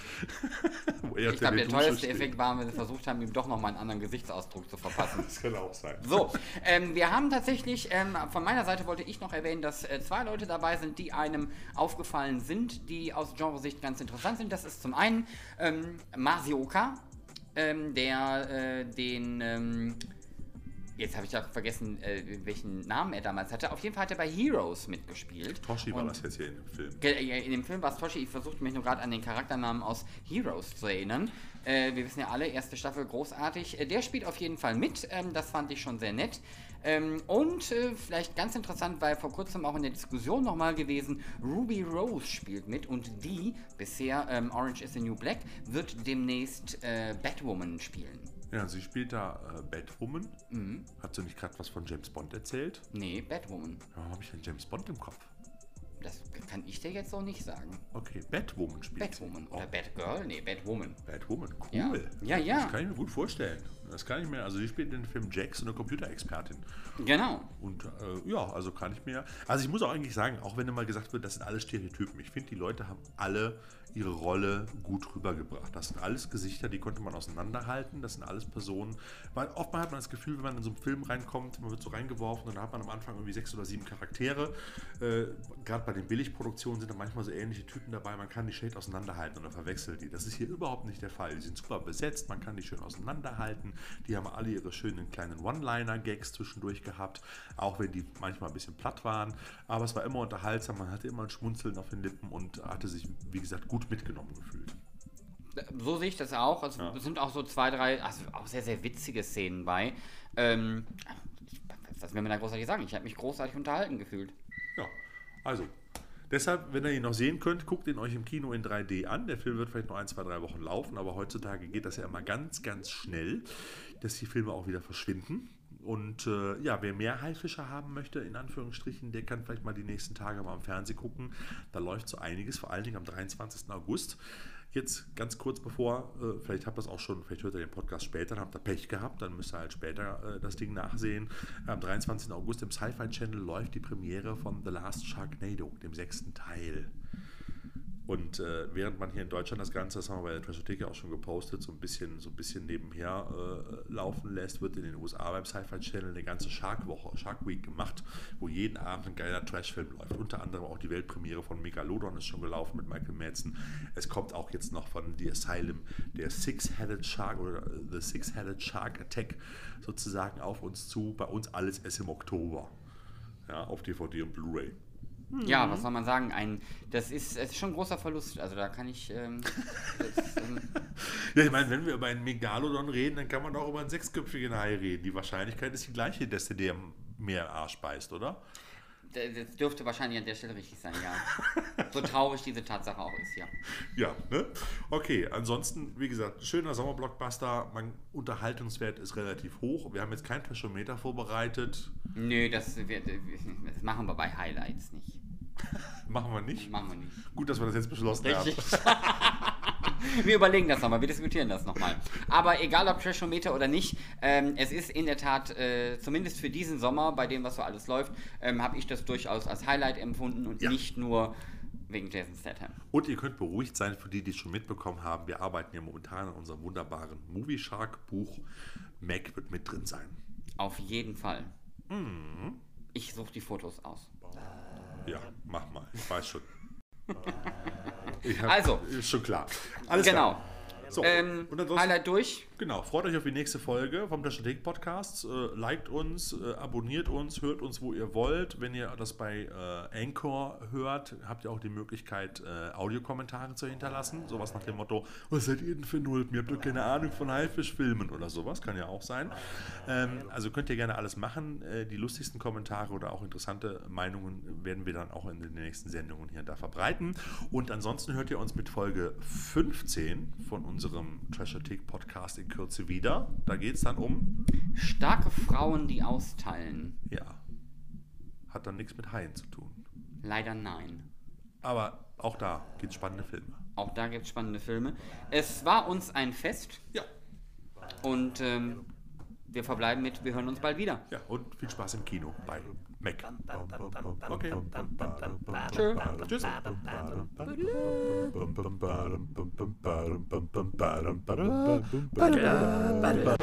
ich 1.17 1.39
glaube, 1.39 1.57
der 1.57 1.69
teuerste 1.69 1.99
steht. 1.99 2.11
Effekt 2.11 2.39
war, 2.39 2.59
wenn 2.59 2.67
sie 2.67 2.73
versucht 2.73 3.07
haben, 3.07 3.23
ihm 3.23 3.33
doch 3.33 3.47
nochmal 3.47 3.71
einen 3.71 3.79
anderen 3.79 4.01
Gesichtsausdruck 4.01 4.69
zu 4.69 4.77
verpassen. 4.77 5.23
das 5.25 5.41
kann 5.41 5.55
auch 5.57 5.75
sein. 5.75 5.97
So, 6.07 6.33
ähm, 6.65 6.95
wir 6.95 7.11
haben 7.11 7.31
tatsächlich, 7.31 7.89
ähm, 7.91 8.17
von 8.31 8.45
meiner 8.45 8.65
Seite 8.65 8.87
wollte 8.87 9.03
ich 9.03 9.21
noch 9.21 9.33
erwähnen, 9.33 9.63
dass 9.63 9.85
äh, 9.85 10.01
zwei 10.01 10.25
Leute 10.25 10.47
dabei 10.47 10.77
sind, 10.77 10.99
die 10.99 11.13
einem 11.13 11.51
aufgefallen 11.75 12.41
sind, 12.41 12.89
die 12.89 13.13
aus 13.13 13.35
Genresicht 13.35 13.81
ganz 13.81 14.01
interessant 14.01 14.39
sind. 14.39 14.53
Das 14.53 14.65
ist 14.65 14.83
zum 14.83 14.95
einen 14.95 15.27
ähm, 15.59 15.99
Masioka, 16.17 16.95
ähm, 17.57 17.95
der 17.95 18.51
äh, 18.51 18.85
den 18.85 19.41
ähm, 19.41 19.97
Jetzt 21.03 21.17
habe 21.17 21.27
ich 21.27 21.33
ja 21.33 21.43
vergessen, 21.43 22.01
äh, 22.01 22.23
welchen 22.45 22.87
Namen 22.87 23.13
er 23.13 23.21
damals 23.21 23.51
hatte. 23.51 23.73
Auf 23.73 23.81
jeden 23.81 23.93
Fall 23.93 24.05
hat 24.05 24.13
er 24.13 24.17
bei 24.17 24.31
Heroes 24.31 24.87
mitgespielt. 24.87 25.61
Toshi 25.61 25.93
war 25.93 26.05
das 26.05 26.23
jetzt 26.23 26.37
hier 26.37 26.47
in 26.47 26.55
dem 26.55 26.69
Film. 26.69 26.93
In 27.03 27.51
dem 27.51 27.65
Film 27.65 27.83
war 27.83 27.93
es 27.93 27.99
Toshi. 27.99 28.21
Ich 28.21 28.29
versuchte 28.29 28.63
mich 28.63 28.73
nur 28.73 28.85
gerade 28.85 29.03
an 29.03 29.11
den 29.11 29.21
Charakternamen 29.21 29.83
aus 29.83 30.05
Heroes 30.29 30.77
zu 30.77 30.87
erinnern. 30.87 31.29
Äh, 31.65 31.97
wir 31.97 32.05
wissen 32.05 32.21
ja 32.21 32.29
alle, 32.29 32.47
erste 32.47 32.77
Staffel 32.77 33.05
großartig. 33.05 33.81
Äh, 33.81 33.87
der 33.87 34.01
spielt 34.01 34.25
auf 34.25 34.37
jeden 34.37 34.59
Fall 34.59 34.77
mit. 34.77 35.09
Ähm, 35.11 35.33
das 35.33 35.51
fand 35.51 35.73
ich 35.73 35.81
schon 35.81 35.99
sehr 35.99 36.13
nett. 36.13 36.39
Ähm, 36.85 37.21
und 37.27 37.73
äh, 37.73 37.97
vielleicht 37.97 38.37
ganz 38.37 38.55
interessant, 38.55 39.01
weil 39.01 39.17
vor 39.17 39.33
kurzem 39.33 39.65
auch 39.65 39.75
in 39.75 39.83
der 39.83 39.91
Diskussion 39.91 40.45
nochmal 40.45 40.77
gewesen, 40.77 41.21
Ruby 41.43 41.83
Rose 41.83 42.27
spielt 42.27 42.69
mit 42.69 42.87
und 42.87 43.25
die, 43.25 43.55
bisher 43.77 44.29
ähm, 44.31 44.53
Orange 44.53 44.83
is 44.83 44.93
the 44.93 45.01
New 45.01 45.17
Black, 45.17 45.39
wird 45.67 46.07
demnächst 46.07 46.79
äh, 46.85 47.17
Batwoman 47.21 47.81
spielen. 47.81 48.21
Ja, 48.53 48.69
sie 48.69 48.83
spielt 48.83 49.13
da 49.13 49.41
äh, 49.57 49.63
Batwoman. 49.63 50.29
Mhm. 50.51 50.85
Hat 51.03 51.15
sie 51.15 51.23
nicht 51.23 51.39
gerade 51.39 51.59
was 51.59 51.69
von 51.69 51.87
James 51.87 52.11
Bond 52.11 52.35
erzählt? 52.35 52.83
Nee, 52.93 53.23
Batwoman. 53.23 53.79
Ja, 53.97 54.05
habe 54.11 54.23
ich 54.23 54.31
denn 54.31 54.43
James 54.43 54.67
Bond 54.67 54.89
im 54.91 54.99
Kopf? 55.01 55.19
Das 56.03 56.21
kann 56.49 56.63
ich 56.67 56.81
dir 56.81 56.91
jetzt 56.91 57.11
so 57.11 57.21
nicht 57.21 57.45
sagen. 57.45 57.79
Okay, 57.95 58.21
Batwoman 58.31 58.83
spielt 58.83 59.11
Batwoman. 59.11 59.47
Oder 59.49 59.67
oh. 59.67 59.71
Batgirl? 59.71 60.27
Nee, 60.27 60.41
Batwoman. 60.41 60.95
Batwoman, 61.07 61.55
cool. 61.61 61.69
Ja. 62.21 62.37
ja, 62.37 62.37
ja. 62.39 62.63
Das 62.63 62.73
kann 62.73 62.83
ich 62.83 62.89
mir 62.89 62.95
gut 62.95 63.11
vorstellen. 63.11 63.63
Das 63.91 64.05
kann 64.05 64.23
ich 64.23 64.29
mir, 64.29 64.43
also 64.43 64.59
sie 64.59 64.69
spielt 64.69 64.93
in 64.93 65.03
dem 65.03 65.05
Film 65.05 65.29
Jax, 65.31 65.63
eine 65.63 65.73
Computerexpertin. 65.73 66.57
Genau. 67.05 67.43
Und 67.61 67.85
äh, 67.85 68.29
ja, 68.29 68.51
also 68.53 68.71
kann 68.73 68.93
ich 68.93 69.05
mir, 69.05 69.25
also 69.47 69.65
ich 69.65 69.71
muss 69.71 69.83
auch 69.83 69.91
eigentlich 69.91 70.15
sagen, 70.15 70.39
auch 70.41 70.57
wenn 70.57 70.67
immer 70.67 70.85
gesagt 70.85 71.13
wird, 71.13 71.25
das 71.25 71.35
sind 71.35 71.43
alle 71.43 71.61
Stereotypen, 71.61 72.19
ich 72.21 72.31
finde, 72.31 72.49
die 72.51 72.55
Leute 72.55 72.89
haben 72.89 73.01
alle 73.17 73.61
ihre 73.95 74.11
Rolle 74.11 74.67
gut 74.83 75.15
rübergebracht. 75.15 75.75
Das 75.75 75.89
sind 75.89 76.03
alles 76.03 76.31
Gesichter, 76.31 76.69
die 76.69 76.79
konnte 76.79 77.03
man 77.03 77.15
auseinanderhalten. 77.15 78.03
Das 78.03 78.15
sind 78.15 78.23
alles 78.23 78.45
Personen. 78.45 78.97
Weil 79.35 79.49
oftmals 79.55 79.85
hat 79.85 79.93
man 79.93 79.99
das 79.99 80.11
Gefühl, 80.11 80.37
wenn 80.37 80.45
man 80.45 80.57
in 80.57 80.63
so 80.63 80.71
einen 80.71 80.79
Film 80.79 81.03
reinkommt, 81.03 81.61
man 81.61 81.71
wird 81.71 81.83
so 81.83 81.91
reingeworfen 81.91 82.49
und 82.49 82.57
dann 82.57 82.65
hat 82.65 82.73
man 82.73 82.83
am 82.83 82.91
Anfang 82.91 83.15
irgendwie 83.15 83.33
sechs 83.33 83.55
oder 83.55 83.65
sieben 83.65 83.85
Charaktere. 83.85 84.55
Äh, 85.01 85.27
Gerade 85.65 85.85
bei 85.85 85.93
den 85.93 86.07
Billigproduktionen 86.07 86.81
sind 86.81 86.91
da 86.91 86.95
manchmal 86.95 87.25
so 87.25 87.31
ähnliche 87.31 87.67
Typen 87.67 87.93
dabei. 87.93 88.17
Man 88.17 88.29
kann 88.29 88.47
die 88.47 88.53
schlecht 88.53 88.77
auseinanderhalten 88.77 89.39
oder 89.39 89.51
verwechselt 89.51 90.03
die. 90.03 90.09
Das 90.09 90.27
ist 90.27 90.35
hier 90.35 90.49
überhaupt 90.49 90.87
nicht 90.87 91.03
der 91.03 91.11
Fall. 91.11 91.35
Die 91.35 91.41
sind 91.41 91.57
super 91.57 91.81
besetzt, 91.81 92.29
man 92.29 92.41
kann 92.41 92.57
die 92.57 92.63
schön 92.63 92.81
auseinanderhalten. 92.81 93.75
Die 94.09 94.17
haben 94.17 94.27
alle 94.27 94.51
ihre 94.51 94.73
schönen 94.73 95.11
kleinen 95.11 95.39
One-Liner-Gags 95.39 96.33
zwischendurch 96.33 96.83
gehabt, 96.83 97.21
auch 97.57 97.79
wenn 97.79 97.93
die 97.93 98.05
manchmal 98.21 98.51
ein 98.51 98.55
bisschen 98.55 98.75
platt 98.75 99.05
waren. 99.05 99.35
Aber 99.69 99.85
es 99.85 99.95
war 99.95 100.05
immer 100.05 100.21
unterhaltsam, 100.21 100.79
man 100.79 100.91
hatte 100.91 101.09
immer 101.09 101.25
ein 101.25 101.31
Schmunzeln 101.31 101.77
auf 101.79 101.89
den 101.89 102.03
Lippen 102.03 102.29
und 102.31 102.63
hatte 102.65 102.89
sich, 102.89 103.09
wie 103.31 103.41
gesagt, 103.41 103.69
gut 103.69 103.82
mitgenommen 103.91 104.33
gefühlt. 104.35 104.75
So 105.79 105.99
sehe 105.99 106.09
ich 106.09 106.17
das 106.17 106.33
auch. 106.33 106.63
Also 106.63 106.83
ja. 106.83 106.95
Es 106.97 107.03
sind 107.05 107.19
auch 107.19 107.33
so 107.33 107.43
zwei, 107.43 107.71
drei, 107.71 108.03
also 108.03 108.23
auch 108.33 108.47
sehr, 108.47 108.63
sehr 108.63 108.83
witzige 108.83 109.23
Szenen 109.23 109.65
bei. 109.65 109.93
Ähm, 110.37 110.87
was 112.01 112.15
will 112.15 112.23
man 112.23 112.31
da 112.31 112.39
großartig 112.39 112.67
sagen? 112.67 112.83
Ich 112.83 112.95
habe 112.95 113.05
mich 113.05 113.15
großartig 113.15 113.55
unterhalten 113.55 113.99
gefühlt. 113.99 114.33
Ja, 114.77 114.87
also 115.45 115.67
Deshalb, 116.33 116.73
wenn 116.73 116.83
ihr 116.87 116.93
ihn 116.93 117.03
noch 117.03 117.13
sehen 117.13 117.41
könnt, 117.41 117.67
guckt 117.67 117.87
ihn 117.89 117.99
euch 117.99 118.15
im 118.15 118.25
Kino 118.25 118.55
in 118.55 118.65
3D 118.65 119.05
an. 119.05 119.27
Der 119.27 119.37
Film 119.37 119.59
wird 119.59 119.69
vielleicht 119.69 119.91
noch 119.91 119.97
ein, 119.97 120.09
zwei, 120.09 120.23
drei 120.23 120.41
Wochen 120.41 120.63
laufen, 120.63 120.97
aber 120.97 121.15
heutzutage 121.15 121.69
geht 121.69 121.85
das 121.85 121.99
ja 121.99 122.07
immer 122.07 122.23
ganz, 122.23 122.63
ganz 122.63 122.89
schnell, 122.89 123.43
dass 124.01 124.19
die 124.19 124.25
Filme 124.25 124.51
auch 124.51 124.67
wieder 124.67 124.81
verschwinden. 124.81 125.51
Und 125.85 126.27
äh, 126.27 126.59
ja, 126.61 126.81
wer 126.81 126.95
mehr 126.95 127.23
Haifische 127.23 127.69
haben 127.69 127.93
möchte, 127.93 128.21
in 128.21 128.37
Anführungsstrichen, 128.37 129.13
der 129.13 129.23
kann 129.23 129.45
vielleicht 129.45 129.65
mal 129.65 129.73
die 129.73 129.85
nächsten 129.85 130.15
Tage 130.15 130.43
mal 130.43 130.55
am 130.55 130.61
Fernsehen 130.61 130.97
gucken. 130.97 131.33
Da 131.73 131.81
läuft 131.81 132.09
so 132.09 132.19
einiges, 132.19 132.59
vor 132.59 132.71
allen 132.71 132.85
Dingen 132.85 132.97
am 132.97 133.05
23. 133.05 133.69
August. 133.71 134.17
Jetzt 134.73 135.15
ganz 135.17 135.37
kurz 135.37 135.61
bevor, 135.61 136.15
äh, 136.23 136.41
vielleicht 136.41 136.67
habt 136.67 136.79
ihr 136.79 136.83
das 136.83 136.89
auch 136.89 136.99
schon, 136.99 137.23
vielleicht 137.25 137.43
hört 137.43 137.55
ihr 137.55 137.61
den 137.61 137.71
Podcast 137.71 138.07
später, 138.07 138.37
dann 138.37 138.45
habt 138.45 138.57
ihr 138.57 138.61
Pech 138.61 138.89
gehabt, 138.89 139.21
dann 139.21 139.37
müsst 139.37 139.53
ihr 139.53 139.59
halt 139.59 139.73
später 139.73 140.37
äh, 140.37 140.41
das 140.41 140.57
Ding 140.57 140.73
nachsehen. 140.73 141.29
Am 141.67 141.79
23. 141.79 142.33
August 142.33 142.63
im 142.63 142.71
Sci-Fi 142.71 143.09
Channel 143.11 143.39
läuft 143.39 143.75
die 143.75 143.81
Premiere 143.81 144.35
von 144.35 144.63
The 144.65 144.71
Last 144.71 145.07
Sharknado, 145.07 145.73
dem 145.83 145.93
sechsten 145.93 146.33
Teil. 146.33 146.91
Und 148.07 148.41
äh, 148.41 148.75
während 148.75 148.99
man 148.99 149.13
hier 149.13 149.23
in 149.23 149.29
Deutschland 149.29 149.61
das 149.61 149.71
Ganze, 149.71 150.01
das 150.01 150.11
haben 150.11 150.19
wir 150.19 150.25
bei 150.25 150.33
der 150.33 150.43
Trashothek 150.43 150.83
auch 150.83 150.95
schon 150.95 151.11
gepostet, 151.11 151.63
so 151.63 151.71
ein 151.71 151.79
bisschen, 151.79 152.19
so 152.19 152.31
ein 152.31 152.37
bisschen 152.37 152.67
nebenher 152.67 153.29
äh, 153.31 153.93
laufen 153.93 154.35
lässt, 154.35 154.61
wird 154.61 154.77
in 154.77 154.83
den 154.83 154.97
USA 154.97 155.31
beim 155.31 155.45
Sci-Fi 155.45 155.79
Channel 155.79 156.11
eine 156.11 156.25
ganze 156.25 156.51
Shark-Woche, 156.51 157.17
Shark 157.17 157.47
Week 157.47 157.63
gemacht, 157.63 158.03
wo 158.41 158.49
jeden 158.49 158.77
Abend 158.77 159.07
ein 159.07 159.15
geiler 159.15 159.45
Trash-Film 159.45 159.97
läuft. 159.99 160.17
Unter 160.17 160.43
anderem 160.43 160.65
auch 160.65 160.79
die 160.79 160.91
Weltpremiere 160.91 161.45
von 161.45 161.63
Megalodon 161.63 162.17
ist 162.17 162.25
schon 162.25 162.41
gelaufen 162.41 162.77
mit 162.77 162.89
Michael 162.89 163.15
Madsen. 163.15 163.57
Es 163.95 164.09
kommt 164.09 164.35
auch 164.35 164.51
jetzt 164.51 164.73
noch 164.73 164.89
von 164.89 165.15
The 165.17 165.31
Asylum 165.31 165.79
der 166.15 166.31
Six-Headed 166.31 167.07
Shark 167.07 167.39
oder 167.39 167.63
The 167.89 168.01
Six-Headed 168.01 168.61
Shark 168.61 169.01
Attack 169.01 169.37
sozusagen 169.81 170.41
auf 170.41 170.63
uns 170.63 170.89
zu. 170.89 171.15
Bei 171.17 171.27
uns 171.27 171.55
alles 171.55 171.79
erst 171.79 172.01
im 172.01 172.09
Oktober. 172.09 172.69
Ja, 173.49 173.65
auf 173.65 173.83
DVD 173.83 174.23
und 174.23 174.33
Blu-ray. 174.33 174.73
Ja, 175.47 175.71
was 175.71 175.83
soll 175.83 175.91
man 175.91 176.05
sagen? 176.05 176.31
Ein, 176.33 176.61
das 176.91 177.11
ist, 177.11 177.39
ist 177.39 177.57
schon 177.57 177.71
ein 177.71 177.75
großer 177.75 177.97
Verlust. 177.97 178.39
Also 178.39 178.55
da 178.55 178.69
kann 178.69 178.89
ich. 178.89 179.11
Ähm, 179.11 179.41
das, 179.99 180.37
ähm 180.37 180.61
ja, 181.35 181.45
ich 181.45 181.51
meine, 181.51 181.71
wenn 181.71 181.87
wir 181.87 181.95
über 181.95 182.07
einen 182.07 182.23
Megalodon 182.23 182.89
reden, 182.89 183.17
dann 183.17 183.29
kann 183.29 183.43
man 183.43 183.57
auch 183.57 183.69
über 183.69 183.81
einen 183.81 183.89
sechsköpfigen 183.89 184.55
Hai 184.55 184.77
reden. 184.77 185.03
Die 185.03 185.15
Wahrscheinlichkeit 185.15 185.73
ist 185.73 185.87
die 185.87 185.93
gleiche, 185.93 186.29
dass 186.29 186.49
der 186.49 186.57
dir 186.57 186.77
mehr 187.19 187.51
Arsch 187.51 187.79
beißt, 187.79 188.13
oder? 188.13 188.43
Das 189.13 189.57
dürfte 189.57 189.85
wahrscheinlich 189.85 190.19
an 190.19 190.25
der 190.25 190.35
Stelle 190.35 190.55
richtig 190.55 190.79
sein, 190.79 190.95
ja. 191.03 191.85
so 191.93 192.01
traurig 192.01 192.41
diese 192.43 192.65
Tatsache 192.65 192.99
auch 192.99 193.13
ist, 193.23 193.37
ja. 193.37 193.47
Ja, 193.95 194.17
ne? 194.31 194.47
Okay, 194.89 195.29
ansonsten, 195.31 195.93
wie 195.99 196.09
gesagt, 196.09 196.43
schöner 196.43 196.75
Sommerblockbuster. 196.75 197.71
Mein 197.75 197.93
Unterhaltungswert 198.15 198.99
ist 198.99 199.17
relativ 199.17 199.61
hoch. 199.61 199.93
Wir 199.93 200.01
haben 200.01 200.13
jetzt 200.13 200.25
kein 200.25 200.43
Trashometer 200.43 200.97
vorbereitet. 200.97 201.91
Nö, 202.15 202.49
das, 202.49 202.77
wir, 202.77 203.01
das 203.01 203.83
machen 203.83 204.07
wir 204.07 204.15
bei 204.15 204.35
Highlights 204.35 204.93
nicht. 204.93 205.22
Machen 206.09 206.33
wir 206.33 206.41
nicht? 206.43 206.71
Machen 206.71 206.91
wir 206.91 206.97
nicht. 206.97 207.35
Gut, 207.35 207.49
dass 207.49 207.59
wir 207.61 207.67
das 207.67 207.75
jetzt 207.75 207.91
beschlossen 207.91 208.27
Richtig. 208.27 208.57
haben. 208.85 208.99
wir 210.25 210.35
überlegen 210.37 210.69
das 210.69 210.81
nochmal, 210.81 211.01
wir 211.01 211.09
diskutieren 211.09 211.49
das 211.49 211.65
nochmal. 211.65 211.97
Aber 212.29 212.63
egal 212.63 212.89
ob 212.89 213.01
Trashometer 213.01 213.55
oder 213.55 213.69
nicht, 213.69 213.97
ähm, 214.21 214.55
es 214.57 214.73
ist 214.73 214.91
in 214.91 215.07
der 215.07 215.17
Tat, 215.17 215.51
äh, 215.57 215.99
zumindest 216.01 216.39
für 216.41 216.51
diesen 216.51 216.79
Sommer, 216.79 217.13
bei 217.13 217.27
dem, 217.27 217.45
was 217.45 217.57
so 217.57 217.63
alles 217.63 217.87
läuft, 217.87 218.13
ähm, 218.41 218.63
habe 218.63 218.77
ich 218.79 218.87
das 218.87 219.05
durchaus 219.05 219.47
als 219.47 219.67
Highlight 219.67 219.99
empfunden 219.99 220.47
und 220.47 220.63
Ja. 220.63 220.71
nicht 220.71 220.97
nur 220.97 221.35
wegen 221.89 222.11
Jason 222.11 222.35
Statham. 222.35 222.71
Und 222.91 223.09
ihr 223.09 223.17
könnt 223.17 223.37
beruhigt 223.39 223.77
sein, 223.77 223.97
für 223.97 224.09
die, 224.09 224.23
die 224.23 224.31
es 224.31 224.37
schon 224.37 224.53
mitbekommen 224.53 225.03
haben, 225.03 225.27
wir 225.27 225.41
arbeiten 225.41 225.75
ja 225.77 225.83
momentan 225.83 226.29
an 226.29 226.35
unserem 226.35 226.63
wunderbaren 226.63 227.19
Movie 227.29 227.59
Shark 227.59 228.07
Buch. 228.07 228.39
Mac 229.01 229.35
wird 229.37 229.51
mit 229.51 229.71
drin 229.71 229.85
sein. 229.85 230.07
Auf 230.57 230.79
jeden 230.79 231.17
Fall. 231.17 231.45
Mhm. 231.89 232.55
Ich 232.95 233.15
suche 233.15 233.33
die 233.33 233.41
Fotos 233.41 233.85
aus. 233.85 234.09
Ja, 235.07 235.21
mach 235.45 235.69
mal. 235.71 235.87
Ich 235.93 236.09
weiß 236.09 236.27
schon. 236.27 236.43
Ich 238.25 238.41
hab, 238.41 238.51
Also. 238.51 238.81
Ist 238.89 239.09
schon 239.09 239.23
klar. 239.23 239.47
Alles 239.89 240.07
genau. 240.07 240.31
klar. 240.35 240.45
So, 240.89 241.03
Ähm, 241.03 241.49
Highlight 241.75 242.07
durch. 242.07 242.47
Genau, 242.63 242.81
freut 242.83 243.07
euch 243.07 243.17
auf 243.17 243.25
die 243.25 243.33
nächste 243.33 243.59
Folge 243.59 244.07
vom 244.07 244.23
Dash 244.23 244.41
Podcast. 244.63 245.25
Äh, 245.25 245.29
liked 245.57 245.89
uns, 245.89 246.33
äh, 246.33 246.55
abonniert 246.55 247.09
uns, 247.09 247.43
hört 247.43 247.61
uns, 247.61 247.83
wo 247.83 247.93
ihr 247.93 248.15
wollt. 248.15 248.61
Wenn 248.61 248.73
ihr 248.73 248.95
das 248.97 249.15
bei 249.15 249.47
äh, 249.47 250.01
Anchor 250.01 250.61
hört, 250.71 251.17
habt 251.27 251.45
ihr 251.45 251.51
auch 251.51 251.59
die 251.59 251.69
Möglichkeit, 251.69 252.41
äh, 252.47 252.73
Audiokommentare 252.73 253.57
zu 253.57 253.67
hinterlassen. 253.67 254.29
Sowas 254.29 254.55
nach 254.55 254.63
dem 254.63 254.77
Motto, 254.77 255.05
was 255.29 255.47
seid 255.47 255.61
ihr 255.61 255.75
denn 255.75 255.83
für 255.83 255.99
Nulpen? 255.99 256.37
Ihr 256.37 256.43
habt 256.43 256.53
doch 256.53 256.61
keine 256.61 256.85
Ahnung 256.85 257.11
von 257.11 257.33
Haifischfilmen 257.33 258.11
oder 258.11 258.31
sowas. 258.31 258.63
Kann 258.63 258.77
ja 258.77 258.87
auch 258.87 259.03
sein. 259.03 259.33
Ähm, 259.89 260.31
also 260.31 260.53
könnt 260.53 260.71
ihr 260.71 260.77
gerne 260.77 260.95
alles 260.95 261.17
machen. 261.17 261.63
Äh, 261.63 261.85
die 261.87 261.97
lustigsten 261.97 262.39
Kommentare 262.39 262.93
oder 262.93 263.13
auch 263.13 263.25
interessante 263.25 263.81
Meinungen 263.89 264.61
werden 264.63 264.87
wir 264.87 264.93
dann 264.93 265.11
auch 265.11 265.29
in 265.29 265.41
den 265.41 265.55
nächsten 265.55 265.91
Sendungen 265.91 266.29
hier 266.29 266.41
und 266.41 266.49
da 266.49 266.55
verbreiten. 266.55 267.17
Und 267.51 267.73
ansonsten 267.73 268.15
hört 268.15 268.31
ihr 268.31 268.39
uns 268.39 268.55
mit 268.55 268.69
Folge 268.69 269.17
15 269.19 270.33
von 270.49 270.65
unserem 270.65 271.19
Trashothek 271.33 271.89
Podcast 271.89 272.39
in 272.39 272.52
Kürze 272.53 272.89
wieder. 272.89 273.29
Da 273.47 273.57
geht 273.57 273.75
es 273.77 273.81
dann 273.83 273.97
um, 273.97 274.45
Starke 274.75 275.31
Frauen, 275.31 275.89
die 275.89 276.03
austeilen. 276.03 276.99
ja, 277.11 277.25
hat 278.51 278.67
dann 278.67 278.77
nichts 278.77 278.97
mit 278.97 279.11
Haien 279.13 279.35
zu 279.35 279.47
tun. 279.47 279.71
Leider 280.23 280.55
nein. 280.55 281.11
Aber 281.63 282.05
auch 282.19 282.37
da 282.37 282.65
gibt 282.79 282.91
es 282.93 282.95
spannende 282.97 283.25
Filme. 283.25 283.55
Auch 283.77 283.95
da 283.95 284.09
gibt 284.09 284.25
es 284.25 284.29
spannende 284.29 284.61
Filme. 284.61 284.95
Es 285.31 285.65
war 285.65 285.89
uns 285.89 286.15
ein 286.15 286.33
Fest 286.33 286.81
Ja. 286.93 287.03
und 288.03 288.41
ähm, 288.41 288.85
wir 289.53 289.65
verbleiben 289.65 290.03
mit, 290.03 290.25
wir 290.25 290.35
hören 290.35 290.49
uns 290.49 290.61
bald 290.61 290.79
wieder. 290.79 291.01
Ja, 291.11 291.21
und 291.29 291.55
viel 291.57 291.71
Spaß 291.71 291.95
im 291.95 292.05
Kino 292.05 292.35
bei 292.47 292.61
Mac. 293.01 293.25
Okay. 294.29 294.53
Tschö. 295.73 295.95
Tschüss. 296.27 296.47
Ba-da-ba-da. 302.15 303.37